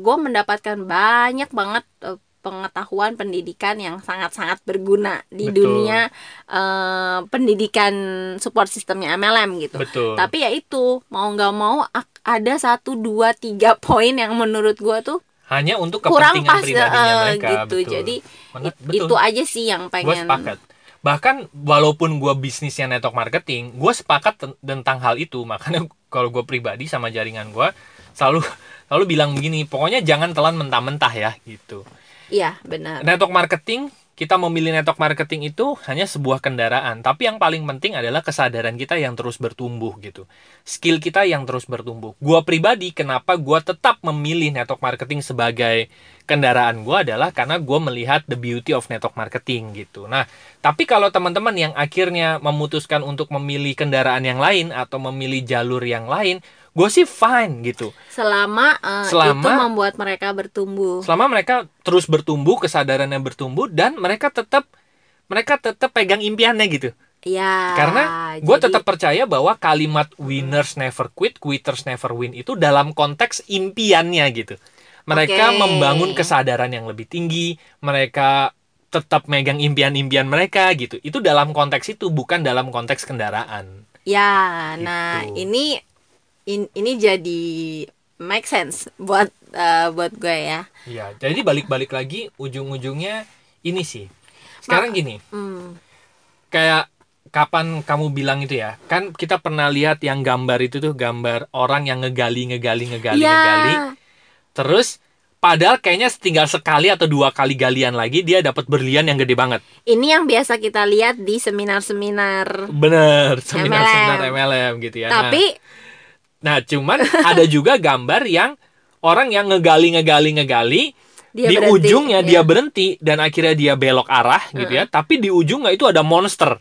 gue 0.00 0.16
mendapatkan 0.16 0.80
banyak 0.80 1.50
banget 1.52 1.84
eh, 2.08 2.16
pengetahuan 2.38 3.14
pendidikan 3.14 3.76
yang 3.76 3.98
sangat-sangat 3.98 4.62
berguna 4.62 5.20
di 5.28 5.46
Betul. 5.46 5.54
dunia 5.82 6.08
eh, 6.46 7.18
pendidikan 7.26 7.92
support 8.36 8.66
sistemnya 8.66 9.14
MLM 9.14 9.58
gitu. 9.60 9.76
Betul. 9.76 10.14
Tapi 10.14 10.36
ya 10.40 10.50
itu 10.50 11.02
mau 11.08 11.28
nggak 11.28 11.52
mau 11.52 11.84
ada 12.22 12.54
satu 12.56 12.94
dua 12.94 13.32
tiga 13.32 13.74
poin 13.74 14.12
yang 14.12 14.32
menurut 14.32 14.76
gue 14.76 14.98
tuh 15.02 15.18
Hanya 15.48 15.76
untuk 15.76 16.04
kurang 16.04 16.44
kepentingan 16.44 16.52
pas 16.52 16.62
pribadinya 16.62 17.04
eh, 17.08 17.16
mereka. 17.24 17.48
gitu. 17.48 17.76
betul. 17.76 17.92
Jadi 17.92 18.14
it- 18.64 18.78
betul. 18.78 19.06
itu 19.06 19.14
aja 19.16 19.42
sih 19.44 19.64
yang 19.66 19.82
gue 19.86 19.92
pengen. 19.94 20.24
sepakat 20.24 20.58
bahkan 20.98 21.46
walaupun 21.54 22.18
gue 22.18 22.34
bisnisnya 22.36 22.90
network 22.90 23.14
marketing 23.14 23.70
gue 23.72 23.92
sepakat 23.94 24.34
ten- 24.34 24.58
tentang 24.58 24.98
hal 24.98 25.14
itu 25.14 25.46
makanya 25.46 25.86
kalau 26.10 26.26
gue 26.28 26.42
pribadi 26.42 26.90
sama 26.90 27.06
jaringan 27.08 27.54
gue 27.54 27.70
selalu 28.12 28.42
selalu 28.90 29.04
bilang 29.06 29.30
begini 29.30 29.62
pokoknya 29.62 30.02
jangan 30.02 30.34
telan 30.34 30.58
mentah-mentah 30.58 31.12
ya 31.14 31.30
gitu 31.46 31.86
Iya 32.28 32.60
benar. 32.64 33.04
network 33.04 33.32
marketing 33.32 33.90
kita 34.18 34.34
memilih 34.34 34.74
network 34.74 34.98
marketing 34.98 35.46
itu 35.46 35.78
hanya 35.86 36.02
sebuah 36.02 36.42
kendaraan. 36.42 37.06
Tapi 37.06 37.30
yang 37.30 37.38
paling 37.38 37.62
penting 37.62 37.94
adalah 37.94 38.18
kesadaran 38.18 38.74
kita 38.74 38.98
yang 38.98 39.14
terus 39.14 39.38
bertumbuh 39.38 39.94
gitu. 40.02 40.26
Skill 40.66 40.98
kita 40.98 41.22
yang 41.22 41.46
terus 41.46 41.70
bertumbuh. 41.70 42.18
Gue 42.18 42.42
pribadi 42.42 42.90
kenapa 42.90 43.38
gue 43.38 43.58
tetap 43.62 44.02
memilih 44.02 44.50
network 44.50 44.82
marketing 44.82 45.22
sebagai 45.22 45.86
kendaraan 46.26 46.82
gue 46.82 46.96
adalah 46.98 47.30
karena 47.30 47.62
gue 47.62 47.78
melihat 47.78 48.26
the 48.26 48.34
beauty 48.34 48.74
of 48.74 48.90
network 48.90 49.14
marketing 49.14 49.70
gitu. 49.78 50.10
Nah 50.10 50.26
tapi 50.58 50.82
kalau 50.82 51.14
teman-teman 51.14 51.54
yang 51.54 51.72
akhirnya 51.78 52.42
memutuskan 52.42 53.06
untuk 53.06 53.30
memilih 53.30 53.78
kendaraan 53.78 54.26
yang 54.26 54.42
lain 54.42 54.74
atau 54.74 54.98
memilih 54.98 55.46
jalur 55.46 55.86
yang 55.86 56.10
lain 56.10 56.42
gue 56.70 56.88
sih 56.88 57.04
fine 57.04 57.64
gitu 57.64 57.90
Selama, 58.08 58.76
eh, 58.76 59.06
Selama- 59.06 59.38
itu 59.38 59.48
membuat 59.50 59.94
mereka 59.94 60.30
bertumbuh. 60.30 61.00
selama 61.00 61.28
mereka 61.28 61.54
terus 61.80 62.04
bertumbuh 62.04 62.56
kesadarannya 62.56 63.18
bertumbuh 63.18 63.66
dan 63.66 63.94
mereka 63.94 64.28
tetap 64.28 64.68
mereka 65.26 65.56
tetap 65.56 65.90
pegang 65.90 66.18
impiannya 66.18 66.66
gitu 66.68 66.90
Ya. 67.20 67.74
karena 67.74 68.02
gue 68.38 68.46
jadi- 68.52 68.64
tetap 68.64 68.82
percaya 68.82 69.22
bahwa 69.24 69.52
kalimat 69.54 70.06
winners 70.16 70.74
never 70.74 71.10
quit 71.10 71.36
quitters 71.36 71.82
never 71.82 72.10
win 72.10 72.30
itu 72.32 72.54
dalam 72.54 72.92
konteks 72.92 73.42
impiannya 73.44 74.22
gitu 74.32 74.54
mereka 75.02 75.50
Oke. 75.50 75.58
membangun 75.58 76.12
kesadaran 76.12 76.68
yang 76.68 76.84
lebih 76.84 77.04
tinggi 77.04 77.56
mereka 77.80 78.54
tetap 78.88 79.26
megang 79.26 79.58
impian-impian 79.58 80.24
mereka 80.24 80.72
gitu 80.72 80.96
itu 80.98 81.18
dalam 81.18 81.50
konteks 81.50 81.90
itu 81.90 82.08
bukan 82.08 82.40
dalam 82.40 82.68
konteks 82.68 83.04
kendaraan 83.04 83.84
Ya, 84.00 84.72
nah 84.78 85.20
Gitu. 85.20 85.44
ini 85.44 85.64
in- 86.48 86.72
ini 86.72 86.96
jadi 86.96 87.42
make 88.18 88.44
sense 88.44 88.88
buat 88.96 89.28
eh, 89.50 89.88
buat 89.92 90.16
gue 90.16 90.36
ya. 90.48 90.60
ya 90.84 91.12
jadi 91.14 91.40
balik-balik 91.40 91.92
lagi 91.92 92.32
ujung-ujungnya 92.34 93.28
ini 93.62 93.82
sih 93.82 94.08
sekarang 94.58 94.90
gini 94.90 95.20
Hmm. 95.28 95.76
kayak 96.48 96.88
kapan 97.28 97.84
kamu 97.84 98.08
bilang 98.10 98.40
itu 98.40 98.56
ya? 98.56 98.80
Kan 98.88 99.12
kita 99.12 99.36
pernah 99.36 99.68
lihat 99.68 100.00
yang 100.00 100.24
gambar 100.24 100.64
itu 100.64 100.80
tuh 100.80 100.96
gambar 100.96 101.52
orang 101.52 101.84
yang 101.84 102.00
ngegali 102.00 102.48
ngegali 102.48 102.88
ngegali 102.88 103.20
Ya. 103.20 103.28
ngegali. 103.28 103.74
Terus 104.54 104.96
padahal 105.38 105.76
kayaknya 105.76 106.08
tinggal 106.10 106.48
sekali 106.48 106.88
atau 106.88 107.04
dua 107.04 107.28
kali 107.30 107.52
galian 107.52 107.92
lagi 107.92 108.24
dia 108.24 108.40
dapat 108.40 108.64
berlian 108.64 109.04
yang 109.04 109.20
gede 109.20 109.36
banget. 109.36 109.60
Ini 109.84 110.06
yang 110.10 110.24
biasa 110.24 110.56
kita 110.56 110.88
lihat 110.88 111.20
di 111.20 111.36
seminar-seminar. 111.36 112.72
Bener, 112.72 113.44
seminar-seminar 113.44 114.18
MLM. 114.24 114.32
MLM 114.32 114.72
gitu 114.82 114.96
ya. 114.98 115.08
Nah, 115.08 115.28
Tapi 115.28 115.42
Nah, 115.44 115.56
cuman 116.42 117.02
ada 117.26 117.44
juga 117.54 117.76
gambar 117.78 118.22
yang 118.26 118.54
orang 119.02 119.30
yang 119.34 119.46
ngegali 119.50 119.94
ngegali 119.94 120.30
ngegali 120.38 120.84
dia 121.34 121.48
di 121.52 121.56
berhenti, 121.60 121.74
ujungnya 121.76 122.20
ya. 122.24 122.26
dia 122.26 122.40
berhenti 122.42 122.86
dan 122.98 123.20
akhirnya 123.20 123.54
dia 123.54 123.72
belok 123.78 124.08
arah 124.08 124.42
gitu 124.50 124.72
ya. 124.74 124.88
Tapi 124.88 125.20
di 125.22 125.28
ujungnya 125.28 125.70
itu 125.70 125.84
ada 125.86 126.00
monster. 126.02 126.58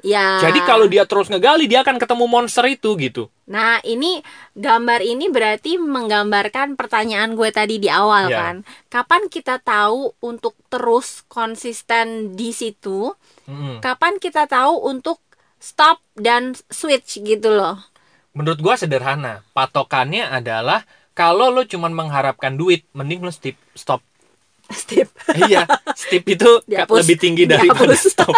Ya. 0.00 0.40
Jadi 0.40 0.64
kalau 0.64 0.88
dia 0.88 1.04
terus 1.04 1.28
ngegali 1.28 1.68
dia 1.68 1.84
akan 1.84 2.00
ketemu 2.00 2.24
monster 2.24 2.64
itu 2.68 2.96
gitu. 2.96 3.28
Nah, 3.50 3.84
ini 3.84 4.24
gambar 4.56 5.04
ini 5.04 5.28
berarti 5.28 5.76
menggambarkan 5.76 6.78
pertanyaan 6.78 7.36
gue 7.36 7.50
tadi 7.52 7.76
di 7.76 7.88
awal 7.92 8.32
Ya. 8.32 8.38
kan. 8.38 8.56
Kapan 8.88 9.28
kita 9.28 9.60
tahu 9.60 10.16
untuk 10.24 10.56
terus 10.72 11.26
konsisten 11.28 12.32
di 12.32 12.54
situ? 12.56 13.12
Mm-mm. 13.44 13.84
Kapan 13.84 14.16
kita 14.16 14.48
tahu 14.48 14.88
untuk 14.88 15.20
stop 15.60 16.00
dan 16.16 16.56
switch 16.72 17.20
gitu 17.20 17.52
loh. 17.52 17.89
Menurut 18.32 18.62
gua 18.62 18.74
sederhana. 18.78 19.42
Patokannya 19.52 20.30
adalah 20.30 20.86
kalau 21.12 21.50
lo 21.50 21.66
cuman 21.66 21.90
mengharapkan 21.92 22.54
duit, 22.54 22.86
mending 22.94 23.20
lo 23.20 23.32
stop. 23.34 23.58
Stop. 23.74 24.00
Step. 24.70 25.10
iya, 25.50 25.66
stop 25.98 26.22
itu 26.30 26.50
Dihapus. 26.70 27.02
lebih 27.02 27.16
tinggi 27.18 27.42
daripada 27.42 27.90
Dihapus. 27.90 28.06
stop. 28.14 28.34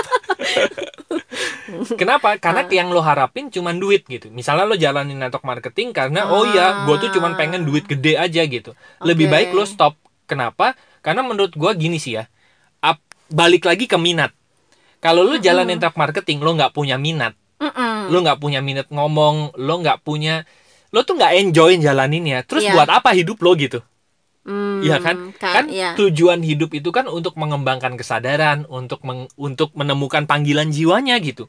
Kenapa? 2.01 2.41
Karena 2.41 2.65
yang 2.73 2.89
lo 2.89 3.05
harapin 3.05 3.53
cuman 3.53 3.77
duit 3.77 4.09
gitu. 4.09 4.33
Misalnya 4.33 4.65
lo 4.65 4.73
jalanin 4.77 5.21
network 5.21 5.45
marketing 5.45 5.93
karena 5.93 6.33
oh 6.33 6.49
iya, 6.49 6.89
gue 6.89 6.97
tuh 7.05 7.13
cuman 7.13 7.37
pengen 7.37 7.69
duit 7.69 7.85
gede 7.85 8.17
aja 8.17 8.43
gitu. 8.49 8.73
Lebih 9.05 9.29
Oke. 9.29 9.33
baik 9.33 9.49
lo 9.53 9.69
stop. 9.69 9.97
Kenapa? 10.25 10.73
Karena 11.05 11.21
menurut 11.21 11.53
gua 11.53 11.77
gini 11.77 12.01
sih 12.01 12.17
ya. 12.17 12.25
Ap- 12.81 13.05
balik 13.29 13.69
lagi 13.69 13.85
ke 13.85 14.01
minat. 14.01 14.33
Kalau 15.03 15.27
lo 15.27 15.37
jalanin 15.37 15.77
network 15.77 15.99
marketing, 15.99 16.41
lo 16.41 16.55
nggak 16.57 16.73
punya 16.73 16.95
minat, 16.97 17.35
Mm-mm. 17.63 18.11
lo 18.11 18.19
nggak 18.27 18.39
punya 18.43 18.59
minat 18.59 18.91
ngomong, 18.91 19.55
lo 19.55 19.75
nggak 19.79 20.03
punya, 20.03 20.43
lo 20.91 21.07
tuh 21.07 21.15
nggak 21.15 21.33
enjoy 21.39 21.79
jalaninnya. 21.79 22.43
Terus 22.43 22.67
Iya. 22.67 22.75
buat 22.75 22.91
apa 22.91 23.15
hidup 23.15 23.39
lo 23.39 23.55
gitu? 23.55 23.79
Hmm, 24.43 24.83
Iya 24.83 24.99
kan? 24.99 25.31
ka- 25.39 25.55
Kan 25.63 25.67
iya. 25.71 25.95
tujuan 25.95 26.43
hidup 26.43 26.75
itu 26.75 26.91
kan 26.91 27.07
untuk 27.07 27.39
mengembangkan 27.39 27.95
kesadaran, 27.95 28.67
untuk 28.67 28.99
meng- 29.07 29.31
untuk 29.39 29.71
menemukan 29.79 30.27
panggilan 30.27 30.75
jiwanya 30.75 31.15
gitu. 31.23 31.47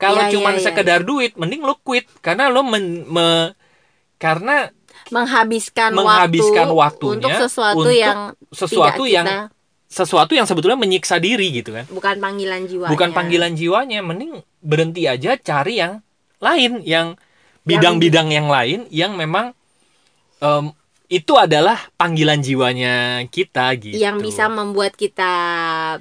Kalau 0.00 0.24
Iya, 0.24 0.32
cuman 0.32 0.56
iya, 0.56 0.64
sekedar 0.64 1.04
duit, 1.04 1.36
mending 1.36 1.60
lo 1.60 1.76
quit 1.76 2.08
karena 2.24 2.48
lo 2.48 2.64
men- 2.64 3.04
me- 3.04 3.52
karena 4.16 4.72
menghabiskan, 5.12 5.92
menghabiskan 5.92 6.72
waktu 6.72 6.76
waktunya 6.76 7.14
untuk 7.20 7.30
sesuatu 7.36 7.78
untuk 7.84 7.92
yang 7.92 8.18
sesuatu 8.48 9.02
tidak 9.04 9.12
yang 9.12 9.26
kita- 9.28 9.48
sesuatu 9.86 10.34
yang 10.34 10.44
sebetulnya 10.44 10.76
menyiksa 10.76 11.22
diri 11.22 11.62
gitu 11.62 11.70
kan. 11.72 11.86
bukan 11.88 12.18
panggilan 12.18 12.66
jiwa. 12.66 12.86
Bukan 12.90 13.10
panggilan 13.14 13.54
jiwanya, 13.54 14.02
mending 14.02 14.42
berhenti 14.58 15.06
aja 15.06 15.38
cari 15.38 15.78
yang 15.78 16.02
lain, 16.42 16.82
yang 16.82 17.14
bidang-bidang 17.66 18.30
yang 18.30 18.46
lain 18.46 18.86
yang 18.94 19.18
memang 19.18 19.50
em, 20.38 20.70
itu 21.06 21.38
adalah 21.38 21.78
panggilan 21.94 22.42
jiwanya 22.42 23.22
kita 23.30 23.70
gitu. 23.78 23.94
yang 23.94 24.18
bisa 24.18 24.50
membuat 24.50 24.98
kita 24.98 25.30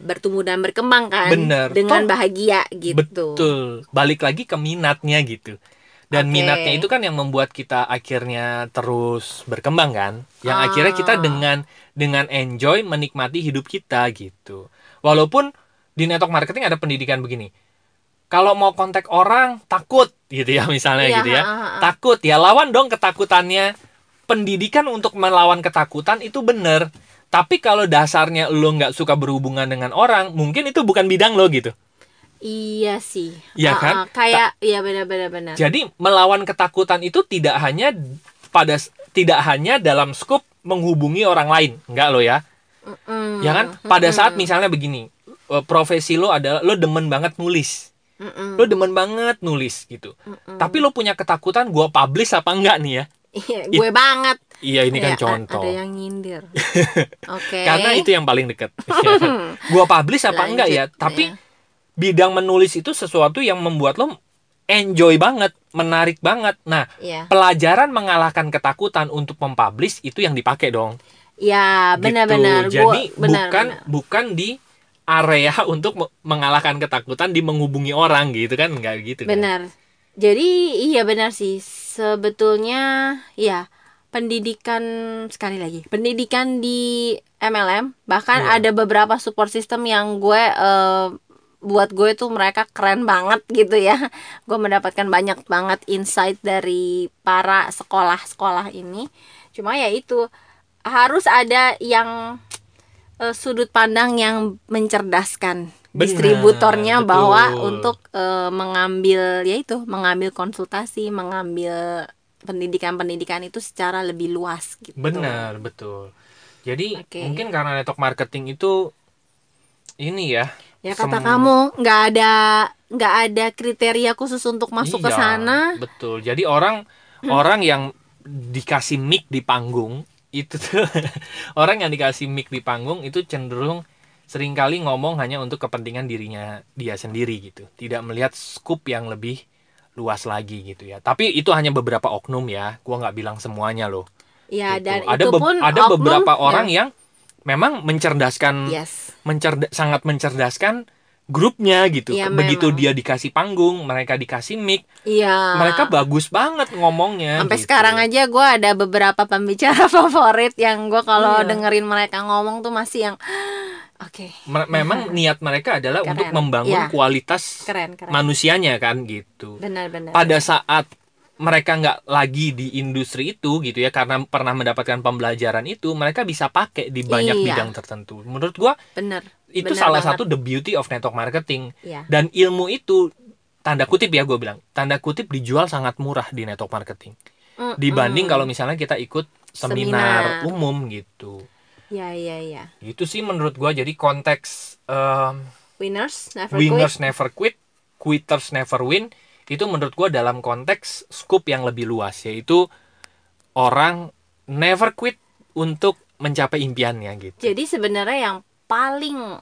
bertumbuh 0.01 0.41
dan 0.41 0.65
berkembang 0.65 1.13
kan 1.13 1.29
Bener. 1.29 1.69
dengan 1.73 2.05
Toh, 2.05 2.09
bahagia 2.09 2.65
gitu. 2.73 2.97
Betul. 2.97 3.85
Balik 3.93 4.25
lagi 4.25 4.49
ke 4.49 4.57
minatnya 4.57 5.21
gitu. 5.21 5.61
Dan 6.05 6.29
Oke. 6.29 6.33
minatnya 6.35 6.71
itu 6.71 6.85
kan 6.85 7.01
yang 7.01 7.13
membuat 7.13 7.49
kita 7.49 7.81
akhirnya 7.83 8.69
terus 8.69 9.41
berkembang 9.45 9.91
kan. 9.91 10.13
Yang 10.41 10.57
akhirnya 10.63 10.93
kita 10.93 11.13
Ah. 11.17 11.21
dengan 11.21 11.57
dengan 11.91 12.25
enjoy 12.27 12.81
menikmati 12.81 13.41
hidup 13.41 13.65
kita 13.65 14.05
gitu. 14.11 14.69
Walaupun 15.01 15.49
di 15.93 16.05
network 16.05 16.29
marketing 16.29 16.65
ada 16.65 16.77
pendidikan 16.77 17.19
begini. 17.19 17.49
Kalau 18.25 18.53
mau 18.53 18.73
kontak 18.73 19.05
orang 19.07 19.61
takut 19.65 20.09
gitu 20.27 20.49
ya 20.49 20.65
misalnya 20.71 21.07
Iya, 21.07 21.17
gitu 21.19 21.29
ya. 21.31 21.41
ha, 21.41 21.49
ha, 21.49 21.67
ha. 21.67 21.79
Takut 21.81 22.17
ya 22.19 22.37
lawan 22.37 22.69
dong 22.69 22.87
ketakutannya. 22.87 23.73
Pendidikan 24.25 24.89
untuk 24.89 25.13
melawan 25.13 25.61
ketakutan 25.61 26.17
itu 26.19 26.41
bener. 26.41 26.89
Tapi 27.29 27.57
kalau 27.57 27.85
dasarnya 27.85 28.49
lo 28.49 28.73
nggak 28.73 28.93
suka 28.93 29.13
berhubungan 29.13 29.65
dengan 29.65 29.93
orang, 29.93 30.33
mungkin 30.33 30.65
itu 30.65 30.81
bukan 30.81 31.05
bidang 31.05 31.37
lo 31.37 31.45
gitu. 31.49 31.73
Iya 32.45 33.01
sih. 33.01 33.33
Iya 33.57 33.73
Ah, 33.73 33.79
kan? 33.81 33.93
ah, 33.95 34.05
kayak 34.07 34.49
iya 34.61 34.79
benar-benar 34.79 35.33
benar. 35.33 35.53
Jadi 35.57 35.89
melawan 35.97 36.45
ketakutan 36.45 37.01
itu 37.01 37.25
tidak 37.25 37.57
hanya 37.57 37.89
pada 38.49 38.77
tidak 39.11 39.41
hanya 39.41 39.81
dalam 39.81 40.13
skup 40.13 40.45
menghubungi 40.61 41.25
orang 41.25 41.49
lain, 41.49 41.71
enggak 41.85 42.07
lo 42.07 42.21
ya. 42.21 42.45
Mm-mm. 42.85 43.41
Ya 43.41 43.51
kan? 43.51 43.65
Pada 43.81 44.13
saat 44.13 44.37
misalnya 44.37 44.69
begini, 44.69 45.09
eh, 45.25 45.63
profesi 45.65 46.15
lo 46.15 46.29
adalah 46.29 46.61
lo 46.61 46.77
demen 46.77 47.09
banget 47.09 47.33
nulis. 47.35 47.89
Mm-mm. 48.15 48.55
Lo 48.55 48.63
demen 48.63 48.93
banget 48.93 49.41
nulis 49.41 49.89
gitu. 49.89 50.13
Tapi 50.45 50.77
lo 50.77 50.93
punya 50.93 51.17
ketakutan 51.17 51.67
gua 51.67 51.89
publish 51.89 52.31
apa 52.31 52.53
enggak 52.53 52.77
nih 52.77 52.93
ya? 52.93 53.05
Iya, 53.35 53.67
gue 53.67 53.89
banget. 53.91 54.37
Iya, 54.63 54.87
ini 54.87 54.97
kan 54.97 55.11
Ya, 55.11 55.17
a- 55.17 55.23
contoh. 55.27 55.59
Ada 55.59 55.83
yang 55.83 55.89
nyindir. 55.91 56.47
Oke. 57.35 57.67
Karena 57.67 57.91
itu 57.91 58.07
yang 58.07 58.23
paling 58.23 58.47
deket. 58.47 58.71
gua 59.75 59.83
publish 59.83 60.23
apa 60.23 60.45
enggak 60.47 60.69
ya? 60.71 60.87
Lanjut, 60.87 60.95
Tapi 60.95 61.23
ya. 61.27 61.44
Bidang 61.95 62.31
menulis 62.31 62.75
itu 62.75 62.91
sesuatu 62.91 63.39
yang 63.39 63.59
membuat 63.59 63.95
lo 63.95 64.19
enjoy 64.65 65.15
banget, 65.15 65.53
menarik 65.71 66.17
banget. 66.19 66.57
Nah, 66.63 66.89
Iya. 66.97 67.29
pelajaran 67.29 67.89
mengalahkan 67.89 68.49
ketakutan 68.49 69.07
untuk 69.09 69.37
mempublish 69.37 70.01
itu 70.01 70.19
yang 70.19 70.33
dipakai 70.33 70.69
dong. 70.69 70.97
Ya, 71.35 71.93
benar-benar. 71.95 72.67
Gitu. 72.67 72.81
Jadi 72.81 73.13
benar, 73.13 73.47
bukan 73.51 73.65
benar. 73.69 73.85
bukan 73.85 74.25
di 74.33 74.49
area 75.05 75.53
untuk 75.69 75.93
me- 75.95 76.11
mengalahkan 76.21 76.75
ketakutan 76.77 77.29
di 77.29 77.39
menghubungi 77.39 77.93
orang 77.93 78.33
gitu 78.33 78.55
kan 78.55 78.73
enggak 78.73 79.05
gitu 79.05 79.21
kan. 79.23 79.31
Benar. 79.31 79.59
Jadi 80.15 80.47
iya 80.89 81.03
benar 81.03 81.29
sih. 81.29 81.59
Sebetulnya 81.59 82.81
ya 83.35 83.67
pendidikan 84.09 84.81
sekali 85.27 85.59
lagi. 85.59 85.83
Pendidikan 85.85 86.57
di 86.57 87.13
MLM 87.37 87.93
bahkan 88.03 88.41
Iya. 88.41 88.57
ada 88.57 88.69
beberapa 88.71 89.19
support 89.19 89.51
system 89.51 89.83
yang 89.83 90.17
gue 90.17 90.39
eh, 90.39 91.07
buat 91.59 91.91
gue 91.91 92.15
tuh 92.17 92.31
mereka 92.31 92.67
keren 92.71 93.03
banget 93.03 93.41
gitu 93.51 93.75
ya. 93.77 93.97
Gue 94.47 94.57
mendapatkan 94.57 95.07
banyak 95.07 95.47
banget 95.47 95.79
insight 95.87 96.39
dari 96.41 97.11
para 97.23 97.69
sekolah-sekolah 97.71 98.71
ini. 98.73 99.07
Cuma 99.55 99.75
ya 99.79 99.89
itu 99.91 100.27
harus 100.85 101.25
ada 101.25 101.73
yang 101.81 102.39
eh, 103.19 103.33
sudut 103.33 103.71
pandang 103.73 104.19
yang 104.21 104.61
mencerdaskan 104.69 105.73
Benar, 105.95 106.11
distributornya 106.11 106.95
betul. 107.01 107.09
bahwa 107.09 107.43
untuk 107.63 107.97
eh, 108.11 108.51
mengambil 108.51 109.47
yaitu 109.47 109.81
mengambil 109.87 110.29
konsultasi, 110.35 111.07
mengambil 111.09 112.05
pendidikan-pendidikan 112.45 113.41
itu 113.41 113.57
secara 113.57 114.05
lebih 114.05 114.29
luas 114.29 114.77
gitu. 114.79 114.95
Benar, 114.95 115.57
betul. 115.57 116.13
Jadi 116.65 116.97
Oke. 116.97 117.21
mungkin 117.25 117.49
karena 117.49 117.77
network 117.77 118.01
marketing 118.01 118.53
itu 118.53 118.93
ini 119.97 120.35
ya. 120.35 120.51
Ya 120.85 120.93
kata 120.93 121.17
sem- 121.17 121.25
kamu 121.25 121.57
nggak 121.81 121.99
ada 122.13 122.31
nggak 122.85 123.13
ada 123.25 123.45
kriteria 123.49 124.13
khusus 124.13 124.45
untuk 124.45 124.69
masuk 124.69 125.01
ke 125.01 125.09
Iya, 125.09 125.17
sana. 125.17 125.59
Betul. 125.75 126.21
Jadi 126.21 126.45
orang 126.45 126.85
orang 127.25 127.65
yang 127.65 127.89
dikasih 128.25 128.97
mic 128.97 129.25
di 129.27 129.41
panggung 129.41 130.05
itu 130.29 130.55
tuh 130.55 130.85
orang 131.61 131.81
yang 131.81 131.89
dikasih 131.89 132.29
mic 132.29 132.47
di 132.47 132.61
panggung 132.61 133.01
itu 133.01 133.25
cenderung 133.25 133.81
sering 134.25 134.53
kali 134.53 134.81
ngomong 134.81 135.17
hanya 135.17 135.37
untuk 135.37 135.57
kepentingan 135.59 136.05
dirinya 136.05 136.61
dia 136.73 136.93
sendiri 136.95 137.33
gitu. 137.41 137.65
Tidak 137.73 138.01
melihat 138.01 138.33
skup 138.33 138.85
yang 138.85 139.05
lebih 139.05 139.41
luas 139.95 140.25
lagi 140.25 140.61
gitu 140.65 140.85
ya. 140.85 141.01
Tapi 141.01 141.29
itu 141.31 141.49
hanya 141.49 141.69
beberapa 141.69 142.09
oknum 142.09 142.45
ya. 142.45 142.77
Gua 142.81 143.01
nggak 143.01 143.15
bilang 143.15 143.37
semuanya 143.37 143.89
loh. 143.89 144.05
Ya 144.45 144.77
Gitu. 144.77 144.85
dan 144.85 144.99
ada 145.07 145.17
itu 145.17 145.29
pun 145.33 145.55
ada 145.57 145.81
oknum 145.83 145.97
beberapa 145.97 146.37
orang 146.37 146.69
yang- 146.69 146.89
yang 146.93 147.04
memang 147.45 147.81
mencerdaskan 147.81 148.67
yes. 148.67 149.13
mencerda- 149.21 149.69
sangat 149.69 150.01
mencerdaskan 150.01 150.89
grupnya 151.25 151.85
gitu. 151.87 152.13
Iya, 152.13 152.29
Begitu 152.29 152.69
memang. 152.69 152.77
dia 152.77 152.91
dikasih 152.91 153.29
panggung, 153.29 153.81
mereka 153.81 154.13
dikasih 154.13 154.57
mic, 154.57 154.85
Iya. 155.01 155.57
mereka 155.57 155.87
bagus 155.87 156.29
banget 156.29 156.69
ngomongnya. 156.71 157.41
Sampai 157.41 157.57
gitu. 157.57 157.65
sekarang 157.65 157.97
aja 157.97 158.21
gue 158.25 158.45
ada 158.45 158.71
beberapa 158.73 159.25
pembicara 159.25 159.89
favorit 159.89 160.53
yang 160.55 160.85
gue 160.85 161.01
kalau 161.01 161.41
Iya. 161.41 161.49
dengerin 161.49 161.81
mereka 161.83 162.21
ngomong 162.21 162.61
tuh 162.61 162.69
masih 162.69 163.09
yang 163.09 163.15
oke 164.05 164.27
Me- 164.45 164.69
memang 164.69 165.09
niat 165.17 165.41
mereka 165.41 165.81
adalah 165.81 166.01
Keren. 166.01 166.13
untuk 166.13 166.27
membangun 166.31 166.77
Iya. 166.77 166.89
kualitas 166.89 167.65
keren 167.65 167.97
keren. 167.97 168.13
manusianya 168.13 168.77
kan 168.77 169.05
gitu. 169.05 169.57
Benar-benar. 169.57 170.13
Pada 170.13 170.37
saat 170.37 170.85
mereka 171.35 171.75
nggak 171.75 171.97
lagi 172.07 172.55
di 172.55 172.79
industri 172.79 173.35
itu 173.35 173.59
gitu 173.59 173.75
ya 173.75 173.91
karena 173.91 174.23
pernah 174.23 174.55
mendapatkan 174.55 175.03
pembelajaran 175.03 175.67
itu 175.67 175.91
mereka 175.91 176.23
bisa 176.23 176.47
pakai 176.47 176.87
di 176.87 177.03
banyak 177.03 177.35
Iya. 177.35 177.45
bidang 177.51 177.69
tertentu. 177.71 178.23
Menurut 178.23 178.55
gua 178.55 178.73
Bener. 178.95 179.19
itu 179.51 179.67
Bener 179.67 179.75
salah 179.75 179.99
banget. 179.99 180.15
satu 180.15 180.23
the 180.23 180.39
beauty 180.39 180.73
of 180.73 180.87
network 180.87 181.11
marketing 181.13 181.75
Iya. 181.83 182.07
dan 182.07 182.31
ilmu 182.31 182.71
itu 182.71 183.11
tanda 183.59 183.83
kutip 183.83 184.13
ya 184.13 184.21
gue 184.21 184.37
bilang 184.37 184.61
tanda 184.71 184.95
kutip 184.95 185.25
dijual 185.27 185.65
sangat 185.65 185.97
murah 185.97 186.29
di 186.29 186.45
network 186.45 186.69
marketing 186.69 187.17
Mm-mm. 187.57 187.75
dibanding 187.75 188.29
kalau 188.29 188.45
misalnya 188.45 188.77
kita 188.77 188.93
ikut 188.93 189.25
seminar, 189.49 190.45
Seminar. 190.45 190.45
umum 190.45 190.85
gitu 190.85 191.41
ya 191.89 192.13
ya 192.13 192.37
ya 192.39 192.63
itu 192.79 193.03
sih 193.03 193.25
menurut 193.25 193.57
gue 193.57 193.71
jadi 193.75 193.89
konteks 193.95 194.77
em, 194.85 195.49
winners 195.77 196.29
never 196.33 196.53
winners 196.53 196.95
quit 196.95 197.01
never 197.01 197.27
quit 197.31 197.55
quitters 197.97 198.45
never 198.51 198.85
win 198.85 199.09
itu 199.45 199.63
menurut 199.69 199.93
gue 199.93 200.09
dalam 200.09 200.41
konteks 200.41 201.09
scope 201.13 201.53
yang 201.53 201.61
lebih 201.61 201.85
luas 201.85 202.17
yaitu 202.25 202.65
orang 203.53 204.09
never 204.49 204.97
quit 204.97 205.21
untuk 205.53 206.01
mencapai 206.17 206.63
impiannya 206.63 207.11
gitu. 207.21 207.37
Jadi 207.39 207.63
sebenarnya 207.69 208.17
yang 208.17 208.37
paling 208.65 209.37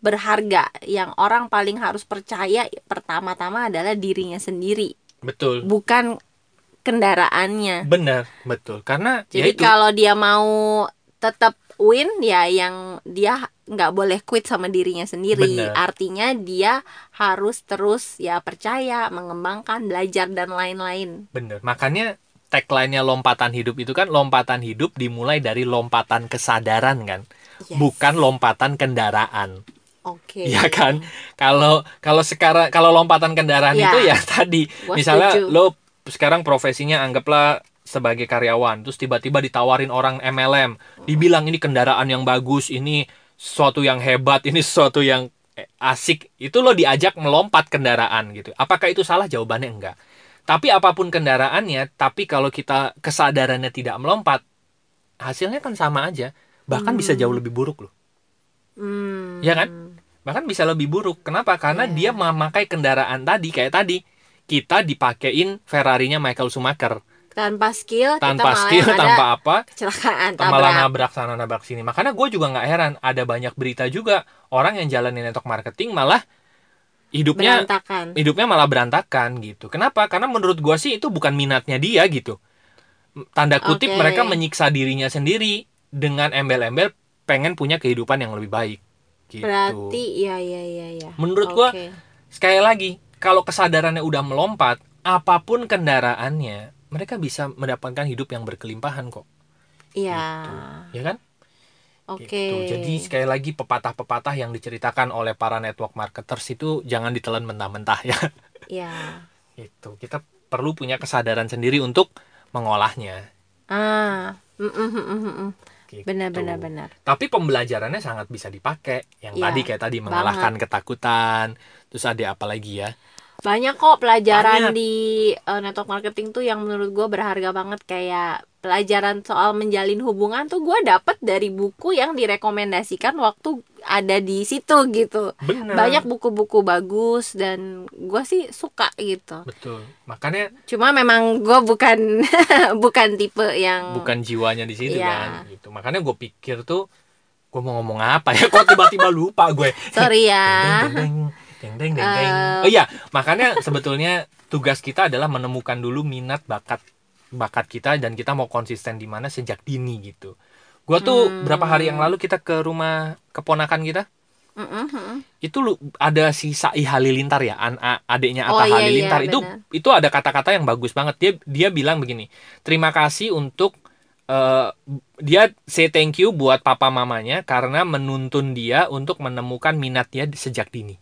berharga 0.00 0.70
yang 0.86 1.10
orang 1.18 1.50
paling 1.50 1.82
harus 1.82 2.06
percaya 2.06 2.68
pertama-tama 2.86 3.68
adalah 3.68 3.98
dirinya 3.98 4.38
sendiri. 4.38 4.94
Betul. 5.20 5.66
Bukan 5.66 6.20
kendaraannya. 6.86 7.90
Benar 7.90 8.30
betul. 8.46 8.86
Karena 8.86 9.26
jadi 9.26 9.50
ya 9.50 9.54
itu. 9.56 9.62
kalau 9.62 9.90
dia 9.90 10.14
mau 10.14 10.86
tetap 11.18 11.58
win 11.76 12.08
ya 12.20 12.44
yang 12.44 12.98
dia 13.02 13.36
nggak 13.64 13.92
boleh 13.92 14.18
quit 14.20 14.44
sama 14.44 14.66
dirinya 14.66 15.02
sendiri 15.02 15.42
Bener. 15.58 15.74
artinya 15.74 16.32
dia 16.32 16.80
harus 17.12 17.60
terus 17.62 18.16
ya 18.16 18.38
percaya 18.38 19.08
mengembangkan 19.08 19.84
belajar 19.84 20.28
dan 20.28 20.50
lain-lain 20.50 21.26
bener 21.30 21.58
makanya 21.60 22.14
tagline-nya 22.46 23.02
lompatan 23.02 23.50
hidup 23.50 23.74
itu 23.76 23.90
kan 23.90 24.06
lompatan 24.06 24.62
hidup 24.62 24.94
dimulai 24.94 25.38
dari 25.38 25.64
lompatan 25.64 26.26
kesadaran 26.26 27.02
kan 27.04 27.22
Yes. 27.56 27.80
bukan 27.80 28.14
lompatan 28.16 28.76
kendaraan 28.76 29.64
oke 30.04 30.44
Iya 30.44 30.68
kan 30.68 31.00
kalau 31.34 31.80
kalau 31.98 32.20
sekarang 32.20 32.68
kalau 32.68 32.92
lompatan 32.92 33.32
kendaraan 33.32 33.72
Iya. 33.74 33.88
itu 33.88 33.98
ya 34.04 34.16
tadi 34.36 34.68
Gua 34.84 34.92
misalnya 34.92 35.32
setuju. 35.32 35.48
lo 35.50 35.64
sekarang 36.04 36.44
profesinya 36.44 37.00
anggaplah 37.00 37.64
sebagai 37.86 38.26
karyawan 38.26 38.82
terus 38.82 38.98
tiba-tiba 38.98 39.38
ditawarin 39.38 39.94
orang 39.94 40.18
MLM 40.20 40.74
dibilang 41.06 41.46
ini 41.46 41.56
kendaraan 41.62 42.10
yang 42.10 42.26
bagus 42.26 42.68
ini 42.68 43.06
sesuatu 43.38 43.86
yang 43.86 44.02
hebat 44.02 44.42
ini 44.44 44.58
sesuatu 44.60 45.00
yang 45.00 45.30
eh, 45.54 45.70
asik 45.78 46.34
itu 46.36 46.58
lo 46.58 46.74
diajak 46.74 47.14
melompat 47.14 47.70
kendaraan 47.70 48.34
gitu 48.34 48.50
apakah 48.58 48.90
itu 48.90 49.06
salah 49.06 49.30
jawabannya 49.30 49.70
enggak 49.70 49.96
tapi 50.42 50.74
apa 50.74 50.92
pun 50.92 51.08
kendaraannya 51.08 51.94
tapi 51.94 52.26
kalau 52.26 52.50
kita 52.50 52.92
kesadarannya 52.98 53.70
tidak 53.70 53.96
melompat 54.02 54.42
hasilnya 55.22 55.62
kan 55.62 55.78
sama 55.78 56.10
aja 56.10 56.34
bahkan 56.66 56.98
bisa 56.98 57.14
jauh 57.14 57.32
lebih 57.32 57.54
buruk 57.54 57.86
loh 57.86 57.92
Hmm. 58.76 59.40
Iya 59.40 59.56
kan? 59.56 59.68
bahkan 60.20 60.44
bisa 60.44 60.66
lebih 60.66 60.90
buruk. 60.90 61.22
Kenapa? 61.22 61.54
Karena 61.56 61.86
Iya. 61.86 61.94
dia 61.94 62.10
memakai 62.12 62.66
kendaraan 62.66 63.22
tadi 63.22 63.48
kayak 63.54 63.72
tadi. 63.72 64.02
Kita 64.44 64.82
dipakein 64.82 65.58
Ferrarinya 65.64 66.18
Michael 66.22 66.50
Schumacher 66.52 66.98
tanpa 67.36 67.68
skill 67.76 68.16
kita 68.16 68.32
tanpa 68.32 68.56
malah 68.56 68.62
skill, 68.64 68.86
tanpa 68.96 69.24
apa, 69.36 69.56
kecelakaan 69.68 70.30
malah 70.40 70.72
tabrak 70.72 70.72
nabrak 70.80 71.12
sana 71.12 71.34
nabrak 71.36 71.62
sini. 71.68 71.84
Makanya 71.84 72.16
gue 72.16 72.26
juga 72.32 72.48
nggak 72.48 72.66
heran 72.66 72.92
ada 73.04 73.22
banyak 73.28 73.52
berita 73.52 73.84
juga 73.92 74.24
orang 74.48 74.80
yang 74.80 74.88
jalanin 74.88 75.28
network 75.28 75.44
marketing 75.44 75.92
malah 75.92 76.24
hidupnya 77.12 77.62
berantakan 77.62 78.16
hidupnya 78.16 78.46
malah 78.48 78.64
berantakan 78.64 79.36
gitu. 79.44 79.68
Kenapa? 79.68 80.08
Karena 80.08 80.32
menurut 80.32 80.56
gue 80.56 80.76
sih 80.80 80.96
itu 80.96 81.12
bukan 81.12 81.36
minatnya 81.36 81.76
dia 81.76 82.08
gitu. 82.08 82.40
Tanda 83.36 83.60
kutip 83.60 83.92
Oke. 83.92 84.00
mereka 84.00 84.24
menyiksa 84.24 84.72
dirinya 84.72 85.12
sendiri 85.12 85.68
dengan 85.92 86.32
embel-embel 86.32 86.96
pengen 87.28 87.52
punya 87.52 87.76
kehidupan 87.76 88.16
yang 88.16 88.32
lebih 88.32 88.48
baik. 88.48 88.80
Gitu. 89.26 89.42
berarti 89.42 90.22
ya 90.22 90.38
ya 90.38 90.62
ya 90.62 90.88
ya 91.02 91.10
Menurut 91.18 91.50
gua, 91.50 91.74
Oke. 91.74 91.90
sekali 92.30 92.62
lagi 92.62 93.02
kalau 93.18 93.42
kesadarannya 93.42 93.98
udah 93.98 94.22
melompat 94.22 94.78
apa 95.02 95.42
pun 95.42 95.66
kendaraannya 95.66 96.75
mereka 96.90 97.18
bisa 97.18 97.50
mendapatkan 97.50 98.06
hidup 98.06 98.30
yang 98.30 98.46
berkelimpahan 98.46 99.10
kok. 99.10 99.26
Iya. 99.96 100.24
Ya 100.92 101.02
kan? 101.02 101.16
Oke. 102.06 102.30
Gitu. 102.30 102.56
jadi 102.70 102.92
sekali 103.02 103.26
lagi 103.26 103.50
pepatah-pepatah 103.50 104.38
yang 104.38 104.54
diceritakan 104.54 105.10
oleh 105.10 105.34
para 105.34 105.58
network 105.58 105.98
marketers 105.98 106.46
itu 106.54 106.86
jangan 106.86 107.10
ditelan 107.10 107.42
mentah-mentah 107.42 108.00
ya. 108.06 108.18
Ya 108.70 108.94
itu 109.66 109.90
kita 109.98 110.22
perlu 110.46 110.78
punya 110.78 111.02
kesadaran 111.02 111.50
sendiri 111.50 111.82
untuk 111.82 112.14
mengolahnya. 112.54 113.26
Ah 113.66 114.38
mm, 114.62 114.70
mm, 114.70 114.92
mm. 115.02 115.50
Gitu. 115.86 116.02
benar 116.06 116.30
benar 116.30 116.58
benar. 116.58 116.88
Tapi 117.02 117.26
pembelajarannya 117.26 117.98
sangat 118.02 118.26
bisa 118.30 118.50
dipakai. 118.50 119.06
Yang 119.22 119.34
Iya, 119.38 119.44
tadi 119.50 119.60
kayak 119.66 119.82
tadi 119.82 119.98
mengalahkan 120.02 120.54
ketakutan. 120.58 121.46
Terus 121.90 122.04
ada 122.06 122.34
apa 122.34 122.46
lagi 122.46 122.82
ya 122.82 122.90
banyak 123.38 123.74
kok 123.74 123.98
pelajaran 123.98 124.70
Banyak. 124.70 124.74
di 124.74 124.90
eh, 125.32 125.60
network 125.60 125.88
marketing 125.88 126.30
tuh 126.30 126.40
yang 126.40 126.60
menurut 126.60 126.90
gue 126.90 127.06
berharga 127.06 127.50
banget. 127.50 127.80
Kayak 127.82 128.32
pelajaran 128.58 129.22
soal 129.22 129.54
menjalin 129.54 130.00
hubungan 130.00 130.46
tuh 130.46 130.58
gue 130.58 130.74
dapet 130.82 131.14
dari 131.20 131.48
buku 131.48 131.94
yang 131.94 132.12
direkomendasikan 132.12 133.14
waktu 133.14 133.62
ada 133.82 134.18
di 134.18 134.42
situ 134.42 134.74
gitu. 134.90 135.30
Benar 135.38 135.78
banyak 135.78 136.04
buku-buku 136.04 136.60
bagus 136.60 137.32
dan 137.32 137.86
gue 137.88 138.22
sih 138.22 138.50
suka 138.50 138.90
gitu. 138.96 139.44
Betul. 139.44 139.86
Makanya 140.04 140.50
cuma 140.64 140.90
memang 140.90 141.38
gue 141.38 141.58
bukan 141.62 142.26
bukan 142.84 143.08
tipe 143.14 143.46
yang 143.52 143.94
bukan 143.94 144.18
jiwanya 144.20 144.64
di 144.64 144.74
situ 144.74 144.98
Iya. 144.98 145.06
kan 145.06 145.30
gitu. 145.46 145.70
Makanya 145.70 146.02
gue 146.02 146.14
pikir 146.16 146.66
tuh 146.66 146.90
gue 147.46 147.60
mau 147.62 147.78
ngomong 147.78 148.02
apa 148.02 148.34
ya? 148.34 148.50
Kok 148.50 148.66
tiba-tiba 148.68 149.06
lupa 149.08 149.46
gue? 149.50 149.70
Sorry 149.90 150.26
ya. 150.26 150.82
Deng 150.82 150.90
deng 150.90 150.96
deng 150.98 151.16
deng 151.74 151.92
deng 151.98 152.10
deng. 152.14 152.34
Eh. 152.38 152.62
oh 152.62 152.68
iya 152.70 152.86
makanya 153.10 153.58
sebetulnya 153.66 154.30
tugas 154.52 154.78
kita 154.78 155.10
adalah 155.10 155.26
menemukan 155.26 155.74
dulu 155.82 156.06
minat 156.06 156.46
bakat 156.46 156.78
bakat 157.34 157.66
kita 157.66 157.98
dan 157.98 158.14
kita 158.14 158.32
mau 158.38 158.46
konsisten 158.46 158.94
di 159.02 159.06
mana 159.10 159.26
sejak 159.26 159.58
dini 159.66 159.98
gitu 160.06 160.38
gue 160.86 160.98
tuh 161.02 161.18
Hmm. 161.26 161.42
berapa 161.42 161.66
hari 161.66 161.90
yang 161.90 161.98
lalu 161.98 162.16
kita 162.22 162.38
ke 162.38 162.62
rumah 162.62 163.18
keponakan 163.34 163.82
kita 163.82 164.02
Mm-mm, 164.56 164.88
mm-mm. 164.88 165.18
itu 165.44 165.58
lu 165.60 165.76
ada 166.00 166.32
si 166.32 166.56
Sai 166.56 166.80
Halilintar 166.86 167.44
ya 167.44 167.60
an 167.60 167.76
adiknya 168.08 168.48
Oh, 168.48 168.56
Atta 168.56 168.64
iya, 168.72 168.74
Halilintar 168.80 169.20
iya, 169.20 169.28
itu 169.28 169.38
benar. 169.44 169.58
itu 169.68 169.88
ada 169.92 170.08
kata-kata 170.08 170.56
yang 170.56 170.64
bagus 170.64 170.96
banget 170.96 171.14
dia 171.20 171.30
dia 171.44 171.68
bilang 171.68 172.00
begini 172.00 172.32
terima 172.64 172.88
kasih 172.88 173.36
untuk 173.36 173.76
eh, 174.32 174.68
dia 175.20 175.52
say 175.68 175.92
thank 175.92 176.16
you 176.22 176.32
buat 176.32 176.64
papa 176.64 176.88
mamanya 176.88 177.44
karena 177.44 177.84
menuntun 177.84 178.56
dia 178.56 178.88
untuk 178.88 179.20
menemukan 179.20 179.76
minat 179.76 180.08
dia 180.08 180.24
sejak 180.32 180.72
dini 180.72 180.96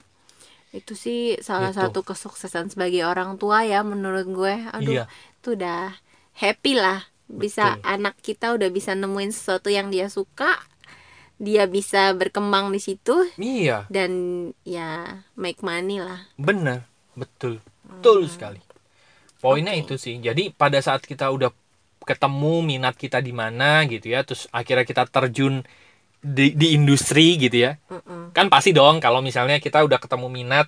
itu 0.75 0.99
sih 0.99 1.39
salah 1.39 1.71
Gitu. 1.71 1.81
satu 1.87 2.01
kesuksesan 2.03 2.75
sebagai 2.75 3.07
orang 3.07 3.39
tua 3.39 3.63
ya 3.63 3.87
menurut 3.87 4.27
gue. 4.27 4.55
Aduh 4.75 4.95
Iya. 4.99 5.05
itu 5.39 5.55
udah 5.55 5.95
happy 6.35 6.75
lah. 6.75 7.07
Bisa 7.31 7.79
Betul. 7.79 7.87
anak 7.95 8.15
kita 8.21 8.47
udah 8.59 8.69
bisa 8.69 8.93
nemuin 8.93 9.31
sesuatu 9.31 9.71
yang 9.71 9.89
dia 9.95 10.11
suka 10.11 10.59
dia 11.35 11.67
bisa 11.67 12.15
berkembang 12.15 12.71
di 12.71 12.79
situ 12.79 13.27
iya. 13.43 13.91
dan 13.91 14.11
ya 14.63 15.19
make 15.35 15.63
money 15.67 15.99
lah. 15.99 16.27
Bener. 16.39 16.87
Betul. 17.15 17.59
Betul 17.87 18.27
sekali. 18.31 18.63
Poinnya 19.43 19.75
Oke. 19.75 19.83
itu 19.83 19.95
sih. 19.99 20.19
Jadi 20.23 20.51
pada 20.55 20.79
saat 20.83 21.03
kita 21.03 21.31
udah 21.31 21.51
ketemu 22.05 22.61
minat 22.61 22.95
kita 22.95 23.19
di 23.25 23.33
mana 23.33 23.83
gitu 23.89 24.13
ya 24.13 24.21
terus 24.21 24.45
akhirnya 24.53 24.85
kita 24.85 25.09
terjun 25.09 25.65
di, 26.25 26.57
di 26.57 26.73
industri 26.73 27.37
gitu 27.37 27.69
ya. 27.69 27.77
Mm-mm. 27.93 28.33
kan 28.33 28.49
pasti 28.49 28.73
dong 28.73 28.99
kalau 28.99 29.21
misalnya 29.21 29.61
kita 29.61 29.85
udah 29.85 30.01
ketemu 30.01 30.33
minat 30.33 30.67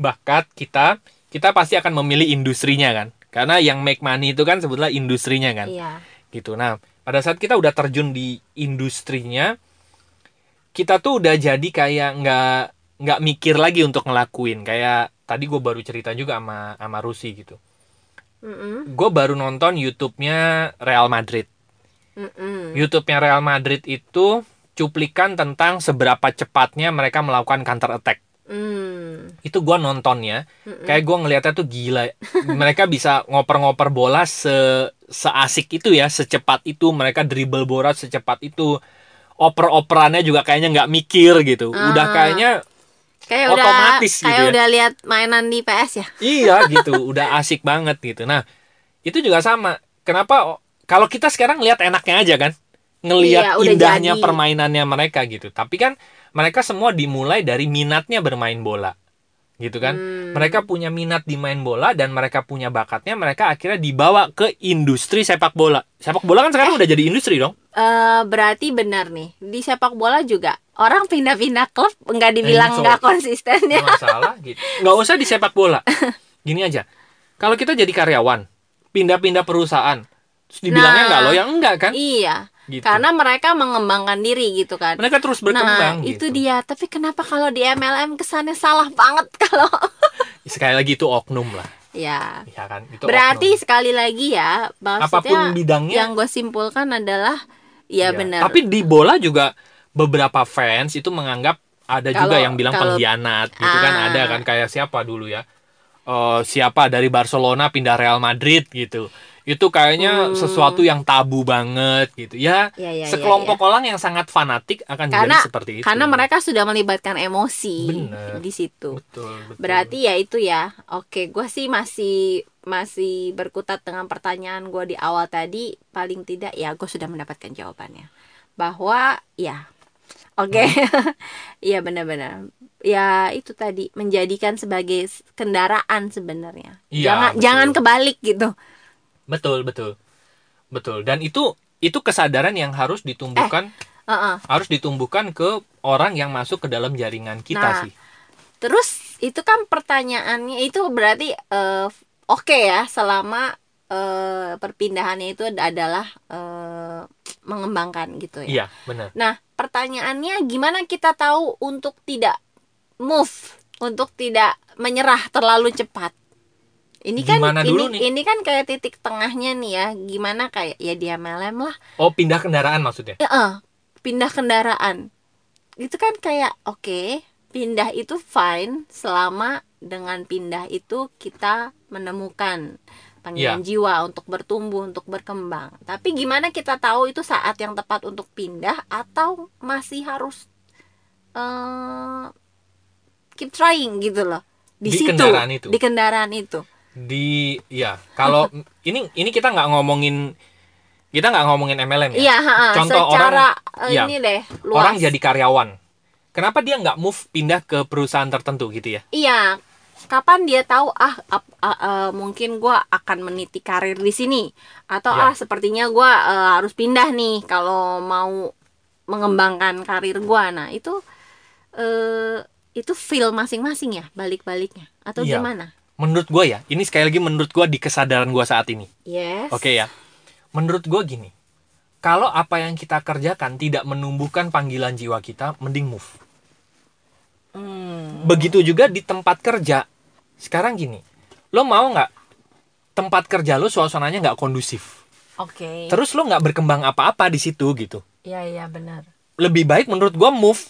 bakat 0.00 0.48
kita 0.56 0.96
kita 1.28 1.52
pasti 1.52 1.76
akan 1.76 2.00
memilih 2.00 2.32
industrinya 2.32 2.90
kan. 2.96 3.08
Karena 3.30 3.62
yang 3.62 3.84
make 3.84 4.02
money 4.02 4.34
itu 4.34 4.42
kan 4.42 4.58
sebetulnya 4.58 4.90
industrinya 4.90 5.52
kan. 5.54 5.68
Iya. 5.68 6.00
Gitu. 6.32 6.56
Nah 6.56 6.80
pada 7.04 7.20
saat 7.20 7.36
kita 7.36 7.60
udah 7.60 7.70
terjun 7.76 8.16
di 8.16 8.40
industrinya 8.56 9.54
kita 10.72 10.98
tuh 10.98 11.20
udah 11.22 11.36
jadi 11.36 11.68
kayak 11.68 12.10
nggak 12.24 12.62
nggak 13.04 13.20
mikir 13.20 13.54
lagi 13.60 13.84
untuk 13.84 14.08
ngelakuin. 14.08 14.64
Kayak 14.64 15.12
tadi 15.28 15.44
gue 15.46 15.60
baru 15.60 15.78
cerita 15.84 16.10
juga 16.16 16.40
sama 16.40 16.74
sama 16.80 16.98
Rusi 17.04 17.36
gitu. 17.36 17.60
Mm-mm. 18.40 18.96
gue 18.96 19.08
baru 19.12 19.36
nonton 19.36 19.76
YouTube-nya 19.76 20.72
Real 20.80 21.12
Madrid. 21.12 21.44
Mm-mm. 22.16 22.72
YouTube-nya 22.72 23.20
Real 23.20 23.44
Madrid 23.44 23.84
itu 23.84 24.40
cuplikan 24.80 25.36
tentang 25.36 25.84
seberapa 25.84 26.32
cepatnya 26.32 26.88
mereka 26.88 27.20
melakukan 27.20 27.60
counter 27.60 28.00
attack. 28.00 28.24
Mm. 28.50 29.38
itu 29.46 29.62
gua 29.62 29.78
nontonnya. 29.78 30.42
Mm-mm. 30.66 30.82
kayak 30.82 31.06
gua 31.06 31.22
ngeliatnya 31.22 31.54
tuh 31.54 31.70
gila. 31.70 32.10
Mereka 32.60 32.90
bisa 32.90 33.22
ngoper-ngoper 33.30 33.94
bola 33.94 34.26
se 34.26 34.50
seasik 35.06 35.70
itu 35.70 35.94
ya 35.94 36.10
secepat 36.10 36.66
itu. 36.66 36.90
Mereka 36.90 37.22
dribble 37.22 37.62
bola 37.62 37.94
secepat 37.94 38.42
itu. 38.42 38.82
Oper-operannya 39.38 40.26
juga 40.26 40.42
kayaknya 40.42 40.68
nggak 40.74 40.90
mikir 40.90 41.46
gitu. 41.46 41.70
Udah 41.70 42.10
Ah. 42.10 42.12
kayaknya 42.12 42.50
kayak 43.30 43.54
udah 43.54 43.62
otomatis 43.62 44.14
gitu 44.18 44.26
kayak 44.26 44.42
ya. 44.42 44.50
udah 44.50 44.66
lihat 44.66 44.92
mainan 45.06 45.46
di 45.46 45.58
PS 45.62 45.92
ya? 46.02 46.06
Iya 46.18 46.56
gitu. 46.74 46.92
Udah 47.06 47.38
asik 47.38 47.62
banget 47.62 48.02
gitu. 48.02 48.26
Nah 48.26 48.42
itu 49.06 49.22
juga 49.22 49.38
sama. 49.46 49.78
Kenapa 50.02 50.58
kalau 50.90 51.06
kita 51.06 51.30
sekarang 51.30 51.62
lihat 51.62 51.78
enaknya 51.78 52.16
aja 52.18 52.34
kan 52.34 52.52
ngelihat 53.00 53.44
Iya, 53.56 53.64
indahnya 53.66 54.12
jadi. 54.14 54.22
permainannya 54.22 54.84
mereka 54.84 55.24
gitu. 55.24 55.48
Tapi 55.48 55.76
kan 55.76 55.92
mereka 56.30 56.60
semua 56.60 56.90
dimulai 56.90 57.40
dari 57.40 57.64
minatnya 57.64 58.20
bermain 58.20 58.60
bola 58.60 58.92
gitu 59.56 59.76
kan? 59.76 59.92
Hmm. 59.92 60.32
mereka 60.32 60.62
punya 60.62 60.88
minat 60.88 61.20
di 61.22 61.34
main 61.34 61.60
bola 61.60 61.92
dan 61.92 62.10
mereka 62.10 62.40
punya 62.40 62.68
bakatnya 62.68 63.12
mereka 63.12 63.50
akhirnya 63.50 63.76
dibawa 63.76 64.30
ke 64.30 64.56
industri 64.58 65.20
sepak 65.20 65.52
bola. 65.52 65.84
Sepak 65.96 66.22
bola 66.22 66.40
kan 66.42 66.52
sekarang 66.54 66.78
udah 66.78 66.86
jadi 66.86 67.02
industri 67.04 67.36
dong. 67.36 67.52
Eh, 67.70 68.22
berarti 68.24 68.70
benar 68.70 69.08
nih. 69.08 69.36
Di 69.36 69.60
sepak 69.60 69.92
bola 69.92 70.22
juga 70.22 70.56
orang 70.74 71.04
pindah-pindah 71.04 71.66
klub 71.68 71.92
nggak 72.00 72.32
dibilang 72.32 72.72
Eh, 72.72 72.74
so- 72.74 72.80
nggak 72.80 72.98
konsisten 73.00 73.60
ya. 73.66 73.78
nggak 73.78 73.90
masalah 73.92 74.32
gitu. 74.40 74.56
Nggak 74.80 74.96
usah 74.96 75.14
di 75.14 75.26
sepak 75.26 75.52
bola. 75.52 75.84
Gini 76.46 76.62
aja. 76.62 76.88
Kalau 77.36 77.52
kita 77.54 77.74
jadi 77.74 77.90
karyawan 77.90 78.48
pindah-pindah 78.88 79.42
perusahaan 79.42 80.00
terus 80.46 80.60
dibilangnya 80.62 81.02
Nah. 81.02 81.08
nggak 81.10 81.22
loyal 81.22 81.46
enggak 81.48 81.74
kan? 81.80 81.92
Iya, 81.92 82.48
gitu 82.66 82.82
karena 82.82 83.08
mereka 83.10 83.52
mengembangkan 83.52 84.18
diri 84.18 84.52
gitu 84.54 84.76
kan. 84.76 84.96
mereka 84.96 85.18
terus 85.18 85.40
Nah, 85.40 85.46
berkembang 85.48 85.96
itu 86.02 86.26
gitu. 86.26 86.26
dia. 86.30 86.60
Tapi 86.60 86.84
kenapa 86.86 87.22
kalau 87.22 87.48
di 87.48 87.62
MLM 87.62 88.14
kesannya 88.14 88.52
salah 88.52 88.88
banget 88.88 89.26
kalau 89.44 89.70
sekali 90.44 90.74
lagi 90.74 90.92
itu 90.94 91.04
oknum 91.04 91.48
lah 91.50 91.68
ya. 91.90 92.42
ya 92.46 92.64
kan 92.66 92.84
itu 92.86 93.02
Berarti 93.02 93.48
oknum. 93.48 93.60
sekali 93.60 93.90
lagi 93.90 94.26
ya, 94.32 94.68
maksudnya 94.76 95.08
apa 95.08 95.18
pun 95.20 95.40
bidangnya 95.52 95.94
yang 95.96 96.10
gue 96.12 96.26
simpulkan 96.26 96.86
adalah 96.90 97.38
ya, 97.86 98.10
Ya, 98.10 98.14
benar. 98.14 98.40
Tapi 98.44 98.66
di 98.66 98.80
bola 98.80 99.16
juga 99.16 99.54
beberapa 99.90 100.42
fans 100.44 100.94
itu 100.94 101.08
menganggap 101.08 101.58
ada 101.84 102.10
juga 102.10 102.30
Kalau- 102.30 102.38
yang 102.40 102.54
bilang 102.54 102.70
kalau- 102.72 102.94
pengkhianat 102.94 103.50
gitu 103.50 103.76
kan 103.76 103.92
Ah. 103.92 104.06
ada 104.06 104.22
kan 104.28 104.40
kayak 104.40 104.68
siapa 104.68 105.02
dulu 105.02 105.26
ya 105.26 105.42
Eh, 106.00 106.40
siapa 106.42 106.88
dari 106.88 107.06
Barcelona 107.06 107.68
pindah 107.68 107.94
Real 107.94 108.18
Madrid 108.18 108.64
gitu 108.66 109.12
itu 109.40 109.66
kayaknya 109.68 110.30
Hmm. 110.30 110.36
sesuatu 110.36 110.80
yang 110.80 111.00
tabu 111.00 111.42
banget 111.42 112.12
gitu 112.14 112.36
ya, 112.36 112.68
Ya, 112.76 112.92
ya, 112.92 113.02
ya, 113.02 113.06
sekelompok 113.08 113.56
orang 113.58 113.88
yang 113.88 113.96
sangat 113.96 114.28
fanatik 114.28 114.84
akan 114.84 115.08
Karena- 115.08 115.40
jadi 115.40 115.48
seperti 115.48 115.70
itu 115.80 115.84
karena 115.84 116.04
mereka 116.06 116.38
sudah 116.38 116.62
melibatkan 116.62 117.16
emosi 117.16 117.88
Bener. 117.88 118.36
di 118.38 118.52
situ. 118.52 119.00
betul, 119.00 119.32
betul. 119.48 119.58
Berarti 119.58 119.98
ya 120.06 120.14
itu 120.14 120.36
ya. 120.36 120.76
Oke, 120.92 121.28
gue 121.28 121.46
sih 121.48 121.66
masih 121.66 122.44
masih 122.62 123.32
berkutat 123.32 123.80
dengan 123.80 124.06
pertanyaan 124.06 124.68
gue 124.68 124.92
di 124.92 124.96
awal 124.96 125.24
tadi. 125.26 125.72
Paling 125.90 126.22
tidak 126.22 126.52
ya 126.52 126.76
gue 126.76 126.86
sudah 126.86 127.08
mendapatkan 127.08 127.50
jawabannya. 127.50 128.12
Bahwa 128.54 129.18
ya, 129.34 129.66
oke, 130.36 130.64
iya 131.60 131.80
benar-benar. 131.86 132.52
Ya 132.80 133.28
itu 133.36 133.52
tadi 133.52 133.92
menjadikan 133.92 134.56
sebagai 134.56 135.08
kendaraan 135.36 136.08
sebenarnya. 136.08 136.80
Iya, 136.88 137.04
jangan 137.12 137.30
betul. 137.32 137.42
jangan 137.44 137.68
kebalik 137.76 138.18
gitu. 138.24 138.48
betul 139.30 139.62
betul 139.62 139.90
betul 140.70 141.02
dan 141.06 141.22
itu 141.22 141.54
itu 141.80 141.98
kesadaran 142.02 142.54
yang 142.58 142.74
harus 142.74 143.00
ditumbuhkan 143.06 143.70
Heeh. 144.10 144.36
harus 144.50 144.66
ditumbuhkan 144.66 145.30
ke 145.30 145.62
orang 145.86 146.18
yang 146.18 146.34
masuk 146.34 146.66
ke 146.66 146.68
dalam 146.68 146.98
jaringan 146.98 147.40
kita 147.46 147.70
Nah, 147.70 147.80
sih 147.86 147.92
Terus 148.60 149.16
itu 149.24 149.40
kan 149.40 149.64
pertanyaannya 149.70 150.60
itu 150.66 150.80
berarti 150.92 151.32
eh, 151.32 151.88
oke 152.28 152.58
ya 152.58 152.84
selama 152.90 153.56
eh, 153.88 154.58
perpindahannya 154.60 155.32
itu 155.32 155.44
adalah 155.56 156.06
eh, 156.28 157.02
mengembangkan 157.46 158.18
gitu 158.20 158.44
ya. 158.44 158.48
iya 158.48 158.66
benar 158.84 159.08
Nah, 159.16 159.38
pertanyaannya 159.56 160.44
gimana 160.44 160.84
kita 160.84 161.16
tahu 161.16 161.56
untuk 161.62 161.96
tidak 162.04 162.36
move, 163.00 163.56
untuk 163.80 164.12
tidak 164.12 164.54
menyerah 164.76 165.24
terlalu 165.28 165.72
cepat? 165.72 166.12
Ini 167.00 167.24
kan 167.24 167.40
Gimana 167.40 167.64
ini 167.64 167.68
dulu 167.72 167.84
nih? 167.88 168.00
ini 168.06 168.20
kan 168.20 168.44
kayak 168.44 168.68
titik 168.68 169.00
tengahnya 169.00 169.56
nih 169.56 169.72
ya. 169.72 169.86
Gimana 169.96 170.52
kayak 170.52 170.76
ya 170.76 170.92
dia 170.92 171.16
MLM 171.16 171.56
lah. 171.58 171.72
oh 171.96 172.12
pindah 172.12 172.36
kendaraan 172.36 172.84
maksudnya 172.84 173.16
Ya, 173.16 173.26
eh, 173.26 173.52
pindah 173.98 174.28
kendaraan. 174.28 175.08
Itu 175.74 175.96
kan 175.96 176.12
kayak 176.14 176.52
oke, 176.62 177.24
pindah 177.48 177.96
itu 177.96 178.20
fine 178.20 178.84
selama 178.92 179.64
dengan 179.80 180.28
pindah 180.28 180.68
itu 180.68 181.08
kita 181.16 181.72
menemukan 181.88 182.76
panggilan 183.20 183.60
Iya. 183.60 183.64
jiwa 183.64 184.04
untuk 184.04 184.28
bertumbuh, 184.28 184.84
untuk 184.84 185.08
berkembang. 185.08 185.72
Tapi 185.82 186.12
gimana 186.12 186.52
kita 186.52 186.76
tahu 186.76 187.08
itu 187.08 187.24
saat 187.24 187.56
yang 187.56 187.72
tepat 187.72 188.04
untuk 188.04 188.28
pindah 188.30 188.84
atau 188.92 189.48
masih 189.58 190.04
harus 190.04 190.44
eh 191.32 192.24
keep 193.40 193.50
trying 193.50 193.96
gitu 193.98 194.22
loh. 194.22 194.44
Di, 194.76 194.88
Di 194.88 194.98
situ, 194.98 195.08
kendaraan 195.10 195.48
itu. 195.50 195.66
di 195.66 195.78
kendaraan 195.78 196.30
itu. 196.30 196.60
di 196.90 197.26
ya 197.70 197.94
kalau 198.12 198.50
ini 198.84 199.06
ini 199.14 199.30
kita 199.30 199.48
nggak 199.48 199.68
ngomongin 199.70 200.34
kita 201.08 201.26
nggak 201.26 201.46
ngomongin 201.46 201.78
MLM 201.80 202.12
ya 202.12 202.20
Iya, 202.20 202.36
ha-ha. 202.38 202.68
Contoh 202.74 202.98
secara 203.08 203.24
orang- 203.54 203.58
eh, 203.80 203.90
iya. 203.90 204.02
ini 204.04 204.16
deh, 204.18 204.40
luas. 204.62 204.78
orang 204.80 204.94
jadi 204.98 205.18
karyawan 205.18 205.68
kenapa 206.30 206.58
dia 206.60 206.76
nggak 206.76 206.96
move 206.96 207.20
pindah 207.30 207.62
ke 207.62 207.82
perusahaan 207.84 208.26
tertentu 208.26 208.68
gitu 208.68 208.90
ya 208.90 209.02
Iya, 209.08 209.62
kapan 210.06 210.42
dia 210.44 210.62
tahu 210.62 210.90
ah 210.92 211.14
ap- 211.28 211.54
ah, 211.60 211.78
eh, 211.78 212.10
mungkin 212.10 212.58
gua 212.58 212.82
akan 212.88 213.22
meniti 213.24 213.58
karir 213.60 213.94
di 213.96 214.10
sini 214.10 214.50
atau 214.86 215.12
Ya. 215.12 215.22
ah 215.24 215.34
sepertinya 215.36 215.86
gua 215.86 216.10
eh, 216.10 216.48
harus 216.56 216.72
pindah 216.72 217.10
nih 217.10 217.42
kalau 217.44 217.98
mau 218.00 218.50
mengembangkan 219.06 219.82
karir 219.82 220.18
gua. 220.20 220.50
Nah, 220.50 220.70
itu 220.70 220.98
eh 221.72 222.42
itu 222.72 222.92
feel 222.92 223.30
masing-masing 223.30 223.94
ya 223.94 224.04
balik-baliknya 224.12 224.86
atau 225.00 225.22
Iya. 225.22 225.38
gimana? 225.38 225.74
menurut 225.96 226.26
gue 226.26 226.44
ya 226.48 226.58
ini 226.66 226.80
sekali 226.80 227.06
lagi 227.06 227.18
menurut 227.18 227.48
gue 227.48 227.66
di 227.66 227.76
kesadaran 227.76 228.26
gue 228.26 228.40
saat 228.42 228.64
ini 228.68 228.88
Yes. 229.02 229.50
oke 229.50 229.68
ya 229.68 229.90
menurut 230.50 230.82
gue 230.82 231.00
gini 231.04 231.30
kalau 232.00 232.24
apa 232.26 232.56
yang 232.58 232.72
kita 232.72 232.98
kerjakan 232.98 233.54
tidak 233.54 233.84
menumbuhkan 233.84 234.48
panggilan 234.48 234.94
jiwa 234.94 235.18
kita 235.18 235.54
mending 235.58 235.86
move 235.86 236.08
Hmm. 237.50 238.22
begitu 238.24 238.62
juga 238.62 238.86
di 238.86 239.02
tempat 239.02 239.42
kerja 239.42 239.82
sekarang 240.38 240.78
gini 240.78 241.02
lo 241.50 241.66
mau 241.66 241.90
nggak 241.90 242.06
tempat 242.94 243.26
kerja 243.26 243.58
lo 243.58 243.66
suasananya 243.66 244.22
nggak 244.22 244.38
kondusif 244.38 245.02
Oke. 245.34 245.90
terus 245.90 246.14
lo 246.14 246.22
nggak 246.22 246.46
berkembang 246.46 246.86
apa-apa 246.86 247.26
di 247.26 247.36
situ 247.36 247.66
gitu 247.74 248.06
Iya, 248.22 248.46
iya 248.46 248.64
benar. 248.64 249.02
lebih 249.34 249.66
baik 249.66 249.90
menurut 249.90 250.14
gua 250.14 250.30
move 250.30 250.62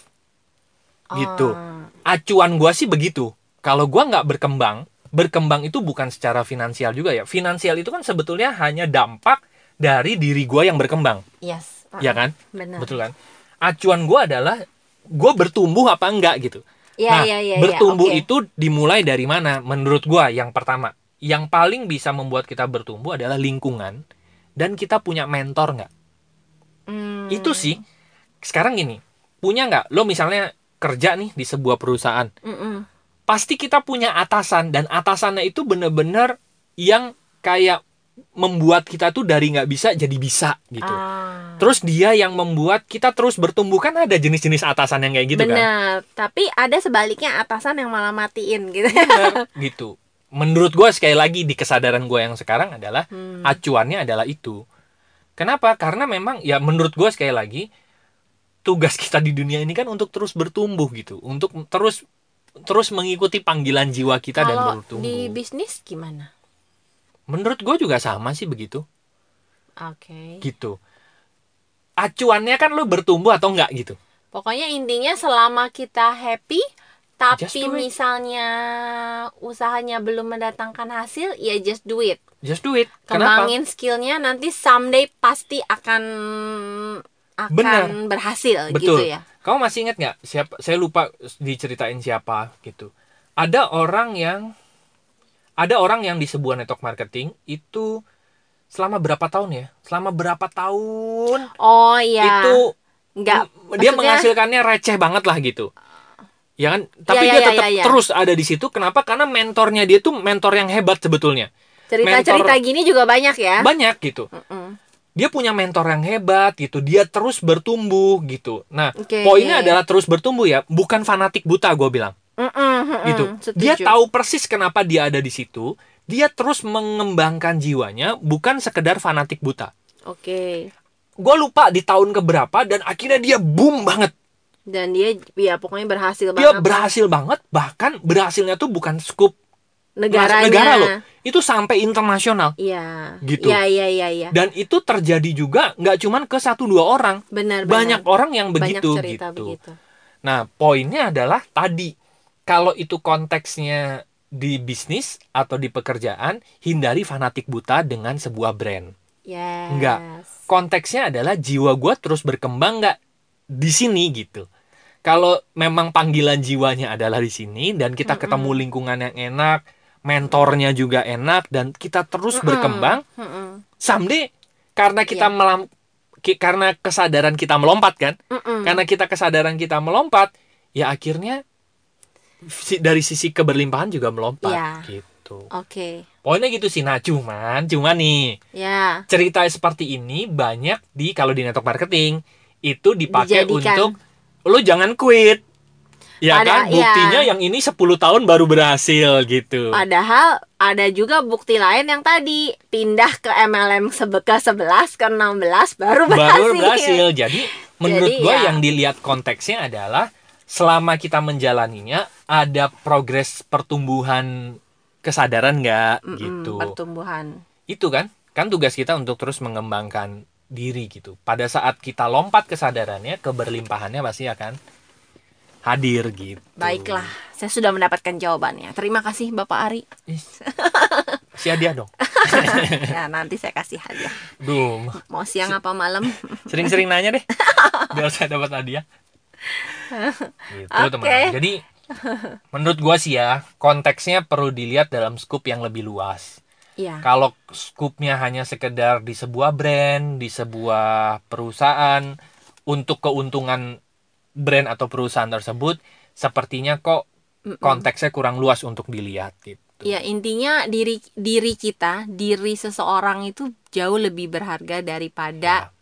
gitu. 1.17 1.55
Ah, 1.55 2.17
acuan 2.19 2.61
gua 2.61 2.75
sih 2.75 2.87
begitu. 2.87 3.35
Kalau 3.61 3.87
gua 3.91 4.09
nggak 4.09 4.27
berkembang 4.27 4.91
berkembang 5.11 5.67
itu 5.67 5.83
bukan 5.83 6.09
secara 6.09 6.47
finansial 6.47 6.95
juga 6.95 7.11
ya. 7.11 7.27
Finansial 7.27 7.77
itu 7.79 7.91
kan 7.91 8.07
sebetulnya 8.07 8.55
hanya 8.63 8.87
dampak 8.87 9.43
dari 9.75 10.17
diri 10.17 10.47
gua 10.47 10.67
yang 10.67 10.79
berkembang. 10.79 11.27
Yes. 11.43 11.87
Ah, 11.91 11.99
ya 11.99 12.15
kan? 12.15 12.31
Benar. 12.55 12.79
betul 12.79 13.03
kan? 13.03 13.13
Acuan 13.59 14.07
gua 14.07 14.31
adalah 14.31 14.63
gua 15.05 15.35
bertumbuh 15.35 15.91
apa 15.91 16.07
enggak 16.09 16.39
gitu. 16.41 16.63
Iya, 16.95 17.11
nah 17.11 17.23
iya, 17.25 17.39
iya, 17.41 17.57
iya. 17.59 17.63
bertumbuh 17.65 18.13
Oke. 18.13 18.21
itu 18.23 18.37
dimulai 18.55 19.03
dari 19.03 19.27
mana? 19.27 19.59
Menurut 19.59 20.07
gua 20.07 20.31
yang 20.31 20.55
pertama. 20.55 20.95
Yang 21.21 21.53
paling 21.53 21.85
bisa 21.85 22.15
membuat 22.17 22.49
kita 22.49 22.65
bertumbuh 22.65 23.19
adalah 23.19 23.37
lingkungan. 23.37 24.07
Dan 24.55 24.79
kita 24.79 25.03
punya 25.03 25.27
mentor 25.27 25.77
nggak? 25.77 25.93
Hmm. 26.91 27.31
itu 27.31 27.55
sih. 27.55 27.79
Sekarang 28.43 28.75
gini 28.75 28.99
punya 29.39 29.67
nggak? 29.71 29.95
Lo 29.95 30.03
misalnya 30.05 30.53
kerja 30.81 31.15
nih 31.15 31.31
di 31.31 31.45
sebuah 31.45 31.77
perusahaan 31.77 32.33
Mm-mm. 32.41 32.89
pasti 33.23 33.55
kita 33.55 33.81
punya 33.81 34.17
atasan 34.17 34.73
dan 34.73 34.89
atasannya 34.89 35.45
itu 35.45 35.63
bener-bener 35.63 36.41
yang 36.75 37.13
kayak 37.39 37.85
membuat 38.31 38.85
kita 38.85 39.11
tuh 39.11 39.23
dari 39.23 39.49
nggak 39.49 39.65
bisa 39.65 39.93
jadi 39.93 40.13
bisa 40.13 40.57
gitu 40.69 40.89
Ah. 40.89 41.57
terus 41.57 41.81
dia 41.81 42.13
yang 42.13 42.33
membuat 42.33 42.85
kita 42.85 43.13
terus 43.13 43.37
bertumbuh 43.37 43.77
kan 43.77 43.97
ada 43.97 44.13
jenis-jenis 44.13 44.61
atasan 44.63 45.05
yang 45.05 45.15
kayak 45.15 45.29
gitu 45.31 45.43
kan 45.43 45.57
Benar, 45.57 45.95
tapi 46.13 46.49
ada 46.51 46.77
sebaliknya 46.77 47.39
atasan 47.39 47.81
yang 47.81 47.89
malah 47.89 48.13
matiin 48.13 48.69
gitu. 48.71 48.89
Bener, 48.89 49.49
gitu 49.57 49.97
menurut 50.29 50.71
gue 50.71 50.89
sekali 50.91 51.13
lagi 51.13 51.43
di 51.43 51.53
kesadaran 51.53 52.07
gue 52.07 52.21
yang 52.21 52.37
sekarang 52.37 52.77
adalah 52.77 53.09
Hmm. 53.09 53.41
acuannya 53.43 54.05
adalah 54.05 54.25
itu 54.25 54.63
kenapa 55.33 55.73
karena 55.75 56.05
memang 56.05 56.39
ya 56.41 56.61
menurut 56.61 56.93
gue 56.93 57.09
sekali 57.09 57.33
lagi 57.33 57.63
tugas 58.61 58.95
kita 59.01 59.19
di 59.21 59.33
dunia 59.33 59.61
ini 59.63 59.73
kan 59.73 59.89
untuk 59.89 60.13
terus 60.13 60.37
bertumbuh 60.37 60.89
gitu. 60.93 61.19
Untuk 61.21 61.53
terus 61.69 62.05
terus 62.67 62.91
mengikuti 62.91 63.39
panggilan 63.39 63.95
jiwa 63.95 64.19
kita 64.19 64.43
dan 64.43 64.59
Kalau 64.59 64.73
bertumbuh. 64.83 65.07
di 65.07 65.31
bisnis 65.31 65.81
gimana? 65.87 66.35
menurut 67.31 67.63
gue 67.63 67.77
juga 67.87 68.03
sama 68.03 68.35
sih 68.35 68.51
begitu. 68.51 68.83
Oke. 69.79 70.43
gitu. 70.43 70.77
Acuannya 71.95 72.59
kan 72.59 72.75
lo 72.75 72.85
bertumbuh 72.85 73.33
atau 73.39 73.55
enggak 73.55 73.71
gitu? 73.73 73.95
Pokoknya 74.35 74.69
intinya 74.69 75.15
selama 75.17 75.73
kita 75.73 76.13
happy, 76.13 76.61
tapi 77.17 77.65
misalnya 77.71 78.49
usahanya 79.41 80.03
belum 80.03 80.37
mendatangkan 80.37 80.91
hasil, 80.91 81.39
ya 81.41 81.57
just 81.63 81.87
do 81.87 82.03
it. 82.05 82.21
just 82.45 82.61
do 82.65 82.77
it. 82.77 82.89
Kenapa? 83.09 83.47
Kembangin 83.47 83.65
skillnya 83.65 84.17
nanti 84.21 84.53
someday 84.53 85.09
pasti 85.21 85.61
akan 85.65 86.03
akan 87.47 87.55
Benar. 87.55 87.83
berhasil 88.11 88.61
Betul. 88.75 89.01
gitu 89.01 89.05
ya. 89.07 89.21
Kamu 89.41 89.57
masih 89.57 89.89
ingat 89.89 89.97
nggak 89.97 90.17
siapa? 90.21 90.55
Saya 90.59 90.77
lupa 90.77 91.09
diceritain 91.39 91.97
siapa 91.99 92.53
gitu. 92.61 92.93
Ada 93.33 93.71
orang 93.71 94.13
yang 94.13 94.53
ada 95.55 95.77
orang 95.77 96.03
yang 96.03 96.17
di 96.17 96.25
sebuah 96.25 96.57
network 96.57 96.81
marketing 96.81 97.33
itu 97.45 98.05
selama 98.67 99.01
berapa 99.01 99.27
tahun 99.27 99.51
ya? 99.53 99.67
Selama 99.81 100.13
berapa 100.13 100.47
tahun 100.47 101.41
Oh 101.57 101.97
iya. 101.97 102.45
itu 102.45 102.57
nggak 103.11 103.43
dia 103.43 103.53
maksudnya- 103.57 103.93
menghasilkannya 103.97 104.61
receh 104.61 104.97
banget 104.97 105.25
lah 105.25 105.37
gitu. 105.41 105.73
Ya 106.57 106.77
kan? 106.77 106.93
Tapi 106.93 107.25
Iya, 107.25 107.33
dia 107.33 107.41
iya, 107.41 107.49
tetap 107.49 107.65
iya, 107.65 107.73
iya. 107.73 107.85
terus 107.89 108.07
ada 108.13 108.33
di 108.37 108.45
situ. 108.45 108.69
Kenapa? 108.69 109.01
Karena 109.01 109.25
mentornya 109.25 109.89
dia 109.89 109.97
tuh 109.99 110.13
mentor 110.13 110.53
yang 110.53 110.69
hebat 110.69 111.01
sebetulnya. 111.01 111.49
Cerita-cerita 111.89 112.53
gini 112.61 112.85
juga 112.85 113.09
banyak 113.09 113.35
ya. 113.35 113.65
Banyak 113.65 113.97
gitu. 114.05 114.29
Mm-mm. 114.29 114.77
Dia 115.21 115.29
punya 115.29 115.53
mentor 115.53 115.85
yang 115.85 116.01
hebat 116.01 116.57
gitu. 116.57 116.81
Dia 116.81 117.05
terus 117.05 117.45
bertumbuh 117.45 118.25
gitu. 118.25 118.65
Nah, 118.73 118.97
Oke. 118.97 119.21
poinnya 119.21 119.61
adalah 119.61 119.85
terus 119.85 120.09
bertumbuh 120.09 120.49
ya, 120.49 120.65
bukan 120.65 121.05
fanatik 121.05 121.45
buta 121.45 121.69
gue 121.77 121.89
bilang. 121.93 122.17
Mm-mm, 122.41 122.49
mm-mm, 122.57 123.05
gitu. 123.05 123.25
setuju. 123.45 123.61
Dia 123.61 123.75
tahu 123.77 124.09
persis 124.09 124.49
kenapa 124.49 124.81
dia 124.81 125.13
ada 125.13 125.21
di 125.21 125.29
situ. 125.29 125.77
Dia 126.09 126.33
terus 126.33 126.65
mengembangkan 126.65 127.61
jiwanya, 127.61 128.17
bukan 128.17 128.65
sekedar 128.65 128.97
fanatik 128.97 129.45
buta. 129.45 129.77
Oke. 130.09 130.73
Gue 131.21 131.35
lupa 131.37 131.69
di 131.69 131.85
tahun 131.85 132.17
keberapa 132.17 132.65
dan 132.65 132.81
akhirnya 132.89 133.21
dia 133.21 133.37
boom 133.37 133.85
banget. 133.85 134.17
Dan 134.65 134.97
dia 134.97 135.21
ya 135.37 135.61
pokoknya 135.61 135.85
berhasil 135.85 136.33
Dia 136.33 136.57
banget. 136.57 136.65
berhasil 136.65 137.05
banget, 137.13 137.41
bahkan 137.53 138.01
berhasilnya 138.01 138.57
tuh 138.57 138.73
bukan 138.73 138.97
skup 139.05 139.37
negaranya. 139.97 140.47
negara 140.47 140.73
loh. 140.77 140.91
Itu 141.21 141.45
sampai 141.45 141.85
internasional. 141.85 142.57
Iya. 142.57 143.19
Gitu. 143.21 143.51
Iya 143.51 143.69
iya 143.69 143.87
iya 143.91 144.09
iya. 144.09 144.29
Dan 144.33 144.49
itu 144.57 144.81
terjadi 144.81 145.31
juga 145.37 145.77
nggak 145.77 145.97
cuman 146.01 146.23
ke 146.25 146.39
satu 146.41 146.65
dua 146.65 146.85
orang, 146.87 147.21
Benar 147.29 147.69
banyak 147.69 148.01
benar. 148.01 148.13
orang 148.13 148.31
yang 148.33 148.49
Banyak 148.51 148.81
begitu 148.81 148.91
cerita 148.97 149.29
gitu. 149.35 149.45
begitu. 149.57 149.71
Nah, 150.21 150.49
poinnya 150.57 151.09
adalah 151.13 151.41
tadi 151.51 151.93
kalau 152.45 152.73
itu 152.73 153.01
konteksnya 153.01 154.05
di 154.31 154.57
bisnis 154.63 155.19
atau 155.35 155.59
di 155.59 155.69
pekerjaan, 155.69 156.39
hindari 156.63 157.03
fanatik 157.03 157.51
buta 157.51 157.83
dengan 157.83 158.15
sebuah 158.17 158.55
brand. 158.55 158.95
Yes. 159.27 159.75
Enggak. 159.77 159.99
Konteksnya 160.47 161.13
adalah 161.13 161.37
jiwa 161.37 161.77
gue 161.77 161.95
terus 162.01 162.25
berkembang 162.25 162.81
nggak 162.81 162.97
di 163.47 163.71
sini 163.71 164.09
gitu. 164.11 164.47
Kalau 165.01 165.41
memang 165.57 165.93
panggilan 165.97 166.45
jiwanya 166.45 166.93
adalah 166.93 167.21
di 167.21 167.33
sini 167.33 167.73
dan 167.73 167.97
kita 167.97 168.15
Mm-mm. 168.17 168.23
ketemu 168.29 168.51
lingkungan 168.53 168.99
yang 169.01 169.15
enak, 169.33 169.65
mentornya 170.01 170.73
juga 170.73 171.01
enak 171.01 171.49
dan 171.49 171.71
kita 171.71 172.05
terus 172.05 172.37
Mm-mm. 172.37 172.47
berkembang, 172.47 172.99
Mm-mm. 173.15 173.61
someday 173.77 174.33
karena 174.73 175.05
kita 175.05 175.27
Iya. 175.27 175.35
melam 175.35 175.61
ki- 176.19 176.37
karena 176.37 176.73
kesadaran 176.75 177.35
kita 177.35 177.57
melompat 177.57 177.95
kan, 177.97 178.15
Mm-mm. 178.27 178.65
karena 178.65 178.83
kita 178.85 179.05
kesadaran 179.05 179.55
kita 179.55 179.77
melompat, 179.79 180.33
ya 180.73 180.89
akhirnya 180.89 181.45
dari 182.79 183.01
sisi 183.01 183.29
keberlimpahan 183.29 183.93
juga 183.93 184.09
melompat 184.09 184.49
Iya. 184.51 184.71
gitu. 184.89 185.45
Oke. 185.53 186.09
Poinnya 186.21 186.49
gitu 186.49 186.67
sih. 186.67 186.81
Nah, 186.81 186.97
cuman 186.99 187.65
cuman 187.65 187.97
nih 187.97 188.41
Ya. 188.53 189.05
cerita 189.07 189.45
seperti 189.47 189.95
ini 189.95 190.25
banyak 190.25 190.81
di 190.91 191.13
kalau 191.13 191.33
di 191.33 191.45
network 191.45 191.65
marketing 191.67 192.25
itu 192.61 192.93
dipakai 192.93 193.45
Dijadikan. 193.45 193.77
untuk 193.77 193.91
lu 194.43 194.59
jangan 194.61 194.97
quit. 194.97 195.45
Ya 196.21 196.45
Ada- 196.45 196.49
kan? 196.53 196.65
iya. 196.69 196.77
Buktinya 196.77 197.21
yang 197.25 197.41
ini 197.41 197.59
10 197.59 197.77
tahun 197.97 198.29
baru 198.29 198.45
berhasil 198.45 199.25
gitu. 199.25 199.73
Padahal 199.73 200.45
ada 200.61 200.87
juga 200.93 201.25
bukti 201.25 201.57
lain 201.57 201.89
yang 201.89 202.05
tadi 202.05 202.53
pindah 202.69 203.25
ke 203.25 203.33
MLM 203.49 203.89
ke 204.21 204.37
11 204.37 205.01
ke 205.01 205.07
16 205.09 205.81
baru 205.81 206.05
berhasil. 206.05 206.37
baru 206.37 206.53
berhasil. 206.55 207.05
Jadi 207.25 207.41
menurut 207.81 208.13
Jadi, 208.13 208.21
gua 208.21 208.35
ya. 208.37 208.43
yang 208.53 208.61
dilihat 208.61 209.01
konteksnya 209.01 209.65
adalah 209.65 210.13
selama 210.45 211.01
kita 211.01 211.25
menjalaninya 211.25 212.05
ada 212.29 212.69
progres 212.85 213.41
pertumbuhan 213.41 214.59
kesadaran 215.01 215.65
nggak 215.65 216.05
Mm-mm, 216.05 216.21
gitu. 216.21 216.61
Pertumbuhan. 216.61 217.41
Itu 217.65 217.89
kan? 217.89 218.13
Kan 218.37 218.53
tugas 218.53 218.77
kita 218.77 218.93
untuk 218.93 219.17
terus 219.17 219.41
mengembangkan 219.41 220.29
diri 220.51 220.91
gitu. 220.91 221.17
Pada 221.23 221.47
saat 221.47 221.79
kita 221.79 222.11
lompat 222.11 222.45
kesadarannya, 222.45 223.23
keberlimpahannya 223.23 224.03
pasti 224.03 224.27
akan 224.27 224.59
hadir 225.61 226.09
gitu. 226.17 226.41
Baiklah, 226.57 227.05
saya 227.37 227.53
sudah 227.53 227.73
mendapatkan 227.73 228.17
jawabannya. 228.17 228.73
Terima 228.73 229.05
kasih 229.05 229.33
Bapak 229.33 229.59
Ari. 229.69 229.83
Si 231.37 231.49
hadiah 231.49 231.73
dong. 231.77 231.91
ya 232.97 233.09
nanti 233.09 233.37
saya 233.37 233.53
kasih 233.53 233.81
hadiah. 233.81 234.13
Duh, 234.41 234.89
Mau 235.09 235.25
siang 235.25 235.53
apa 235.53 235.73
malam? 235.73 236.05
sering-sering 236.49 236.89
nanya 236.89 237.17
deh. 237.17 237.25
Biar 237.97 238.13
saya 238.13 238.33
dapat 238.33 238.51
hadiah. 238.53 238.85
Gitu, 240.53 240.69
Oke. 240.69 240.93
teman-teman. 240.93 241.33
Jadi 241.37 241.53
menurut 242.55 242.79
gua 242.79 242.97
sih 242.97 243.17
ya, 243.17 243.45
konteksnya 243.57 244.25
perlu 244.25 244.53
dilihat 244.55 244.89
dalam 244.93 245.17
skup 245.17 245.45
yang 245.49 245.61
lebih 245.65 245.85
luas. 245.85 246.41
Iya. 246.79 247.05
Kalau 247.05 247.37
skupnya 247.53 248.17
hanya 248.17 248.49
sekedar 248.49 249.05
di 249.05 249.13
sebuah 249.13 249.53
brand, 249.53 250.17
di 250.17 250.33
sebuah 250.33 251.21
perusahaan 251.29 252.17
untuk 252.65 253.05
keuntungan 253.05 253.83
brand 254.41 254.67
atau 254.73 254.89
perusahaan 254.89 255.29
tersebut, 255.29 255.77
sepertinya 256.17 256.81
kok 256.81 257.05
konteksnya 257.61 258.09
kurang 258.13 258.41
luas 258.41 258.65
untuk 258.65 258.89
dilihat 258.89 259.37
gitu. 259.45 259.85
Ya 259.85 260.01
intinya 260.05 260.69
diri 260.69 261.01
diri 261.17 261.57
kita, 261.57 262.05
diri 262.09 262.53
seseorang 262.53 263.25
itu 263.25 263.53
jauh 263.73 263.97
lebih 263.97 264.29
berharga 264.29 264.85
daripada 264.85 265.73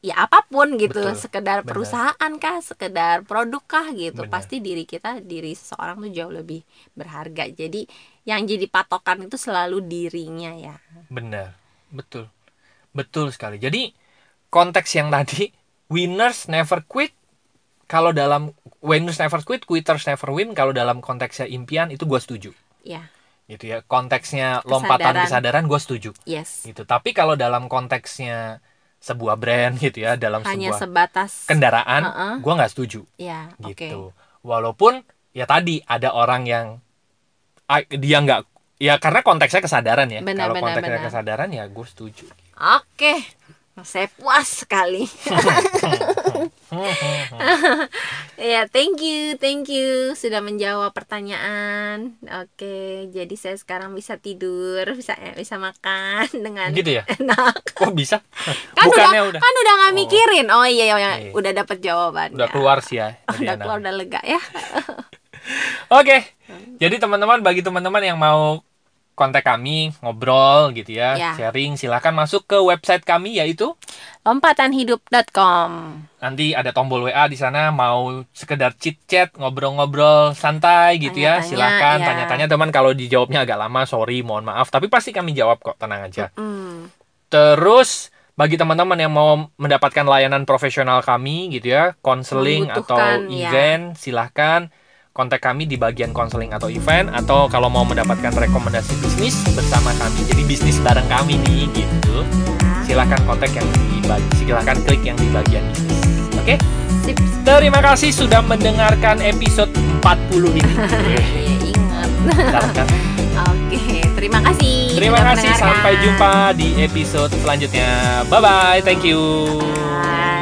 ya 0.00 0.14
apa 0.22 0.46
pun 0.48 0.78
gitu, 0.80 1.02
Betul, 1.04 1.18
sekedar 1.18 1.60
benar. 1.60 1.68
perusahaan 1.68 2.32
kah, 2.40 2.58
sekedar 2.64 3.26
produk 3.28 3.60
kah 3.66 3.92
gitu. 3.92 4.24
Benar. 4.24 4.32
Pasti 4.32 4.62
diri 4.64 4.88
kita, 4.88 5.20
diri 5.20 5.52
seseorang 5.52 6.00
tuh 6.08 6.12
jauh 6.14 6.32
lebih 6.32 6.62
berharga. 6.96 7.44
Jadi 7.50 7.84
yang 8.24 8.46
jadi 8.48 8.64
patokan 8.70 9.26
itu 9.28 9.36
selalu 9.36 9.84
dirinya 9.84 10.54
ya. 10.56 10.76
Benar, 11.12 11.52
betul, 11.92 12.30
betul 12.96 13.28
sekali. 13.34 13.60
Jadi 13.60 13.92
konteks 14.48 14.90
yang 14.96 15.12
tadi 15.12 15.50
winners 15.92 16.48
never 16.48 16.80
quit. 16.88 17.12
Kalau 17.86 18.10
dalam 18.10 18.50
winners 18.82 19.18
never 19.22 19.38
quit, 19.46 19.62
quitters 19.62 20.02
never 20.10 20.30
win. 20.34 20.54
Kalau 20.58 20.74
dalam 20.74 20.98
konteksnya 20.98 21.46
impian 21.46 21.94
itu 21.94 22.02
gue 22.02 22.18
setuju. 22.18 22.50
Ya, 22.82 23.10
Gitu 23.46 23.70
ya. 23.70 23.78
Konteksnya 23.86 24.66
lompatan 24.66 25.22
kesadaran 25.22 25.70
gue 25.70 25.78
setuju. 25.78 26.10
yes. 26.26 26.66
Gitu. 26.66 26.82
Tapi 26.82 27.14
kalau 27.14 27.38
dalam 27.38 27.70
konteksnya 27.70 28.58
sebuah 28.98 29.38
brand 29.38 29.78
gitu 29.78 30.02
ya, 30.02 30.18
dalam 30.18 30.42
Hanya 30.42 30.74
sebuah 30.74 30.80
sebatas 30.82 31.32
kendaraan, 31.46 32.02
Heeh. 32.10 32.34
gue 32.42 32.52
nggak 32.58 32.72
setuju. 32.74 33.00
ya, 33.22 33.54
oke. 33.62 33.70
Gitu. 33.78 34.10
Walaupun 34.42 35.06
ya 35.30 35.46
tadi 35.46 35.78
ada 35.86 36.10
orang 36.10 36.42
yang 36.46 36.66
dia 37.90 38.18
nggak 38.22 38.40
ya 38.82 38.98
karena 38.98 39.20
konteksnya 39.22 39.62
kesadaran 39.62 40.10
ya. 40.10 40.20
Kalau 40.26 40.54
konteksnya 40.58 40.98
benar. 40.98 41.06
kesadaran 41.06 41.48
ya 41.54 41.64
gue 41.70 41.86
setuju. 41.86 42.26
Oke. 42.56 43.14
Saya 43.78 44.08
puas 44.10 44.64
sekali. 44.64 45.04
Ya, 48.36 48.64
thank 48.66 48.98
you, 48.98 49.36
thank 49.36 49.66
you 49.66 50.12
sudah 50.12 50.40
menjawab 50.40 50.92
pertanyaan. 50.92 52.16
Oke, 52.38 52.76
jadi 53.10 53.34
saya 53.34 53.54
sekarang 53.54 53.92
bisa 53.92 54.16
tidur, 54.16 54.84
bisa 54.92 55.12
eh, 55.14 55.32
bisa 55.32 55.56
makan 55.56 56.24
dengan 56.36 56.68
gitu 56.70 56.88
ya 56.94 57.02
enak. 57.10 57.56
kok 57.70 57.92
bisa 57.92 58.20
Kan 58.72 58.86
bukannya 58.86 59.20
udah, 59.22 59.30
udah 59.30 59.40
kan 59.40 59.52
udah 59.54 59.72
nggak 59.74 59.86
Oh. 59.86 59.98
mikirin. 59.98 60.46
Oh 60.50 60.66
iya, 60.66 60.84
iya, 60.90 60.96
Iya. 61.18 61.30
udah 61.32 61.52
dapat 61.54 61.76
jawaban. 61.78 62.28
udah 62.32 62.48
keluar 62.48 62.78
sih 62.80 62.96
ya 62.96 63.16
Oh, 63.24 63.36
udah 63.38 63.44
anak. 63.50 63.62
keluar, 63.62 63.78
udah 63.78 63.94
lega 63.94 64.20
ya. 64.22 64.40
oke 65.88 66.16
jadi 66.76 66.96
teman-teman 66.96 67.38
bagi 67.38 67.62
teman-teman 67.62 68.02
yang 68.02 68.18
mau 68.18 68.65
kontak 69.16 69.42
kami 69.42 69.96
ngobrol 69.98 70.70
gitu 70.70 70.92
ya, 70.92 71.16
Ya. 71.16 71.32
sharing 71.32 71.74
silahkan 71.74 72.12
masuk 72.12 72.44
ke 72.44 72.60
website 72.60 73.00
kami 73.02 73.40
yaitu 73.40 73.72
Lompatanhidup.com. 74.22 75.70
nanti 76.18 76.52
ada 76.52 76.70
tombol 76.70 77.06
WA 77.06 77.24
di 77.24 77.34
sana 77.34 77.70
mau 77.70 78.10
sekedar 78.30 78.74
chit 78.74 79.00
chat 79.04 79.32
ngobrol-ngobrol 79.32 80.30
santai 80.32 80.98
gitu 80.98 81.16
ya 81.16 81.38
Tanya-tanya, 81.38 81.48
silahkan 81.48 81.96
ya. 81.96 82.06
tanya-tanya 82.06 82.46
teman 82.46 82.68
kalau 82.68 82.92
dijawabnya 82.92 83.42
agak 83.42 83.56
lama 83.56 83.82
sorry 83.84 84.20
mohon 84.20 84.42
maaf 84.42 84.68
tapi 84.68 84.86
pasti 84.86 85.10
kami 85.10 85.32
jawab 85.32 85.58
kok 85.58 85.76
tenang 85.76 86.04
aja 86.04 86.28
Hmm, 86.34 86.92
Terus 87.26 88.10
bagi 88.32 88.54
teman-teman 88.54 88.94
yang 88.96 89.10
mau 89.10 89.48
mendapatkan 89.56 90.04
layanan 90.04 90.44
profesional 90.44 91.00
kami 91.00 91.48
gitu 91.50 91.72
ya, 91.72 91.96
konseling 91.98 92.68
atau 92.68 93.00
ya. 93.24 93.48
event, 93.48 93.96
silahkan 93.96 94.68
kontak 95.16 95.40
kami 95.40 95.64
di 95.64 95.80
bagian 95.80 96.12
konseling 96.12 96.52
atau 96.52 96.68
event 96.68 97.08
atau 97.08 97.48
kalau 97.48 97.72
mau 97.72 97.88
mendapatkan 97.88 98.36
rekomendasi 98.36 98.92
bisnis 99.00 99.40
bersama 99.56 99.88
kami, 99.96 100.28
jadi 100.28 100.42
bisnis 100.44 100.76
bareng 100.84 101.08
kami 101.08 101.40
nih 101.40 101.64
gitu. 101.72 102.20
Silahkan 102.84 103.18
kontak 103.24 103.48
yang 103.56 103.64
di 103.72 104.04
silahkan 104.36 104.76
klik 104.84 105.00
yang 105.00 105.16
di 105.16 105.32
bagian 105.32 105.64
bisnis. 105.72 106.04
Oke? 106.36 106.60
sip. 107.06 107.16
Terima 107.46 107.80
kasih 107.80 108.10
sudah 108.12 108.44
mendengarkan 108.44 109.24
episode 109.24 109.72
40 110.04 110.60
ini. 110.60 110.72
Ya, 111.06 111.22
ingat. 111.62 112.10
Oke, 113.46 114.02
terima 114.18 114.42
kasih. 114.42 114.98
Terima 114.98 115.20
kasih 115.22 115.50
sampai 115.54 115.92
jumpa 116.02 116.50
di 116.58 116.74
episode 116.82 117.30
selanjutnya. 117.38 118.22
Bye 118.26 118.42
bye. 118.42 118.80
Thank 118.82 119.06
you. 119.06 119.22
Bye. 119.62 120.35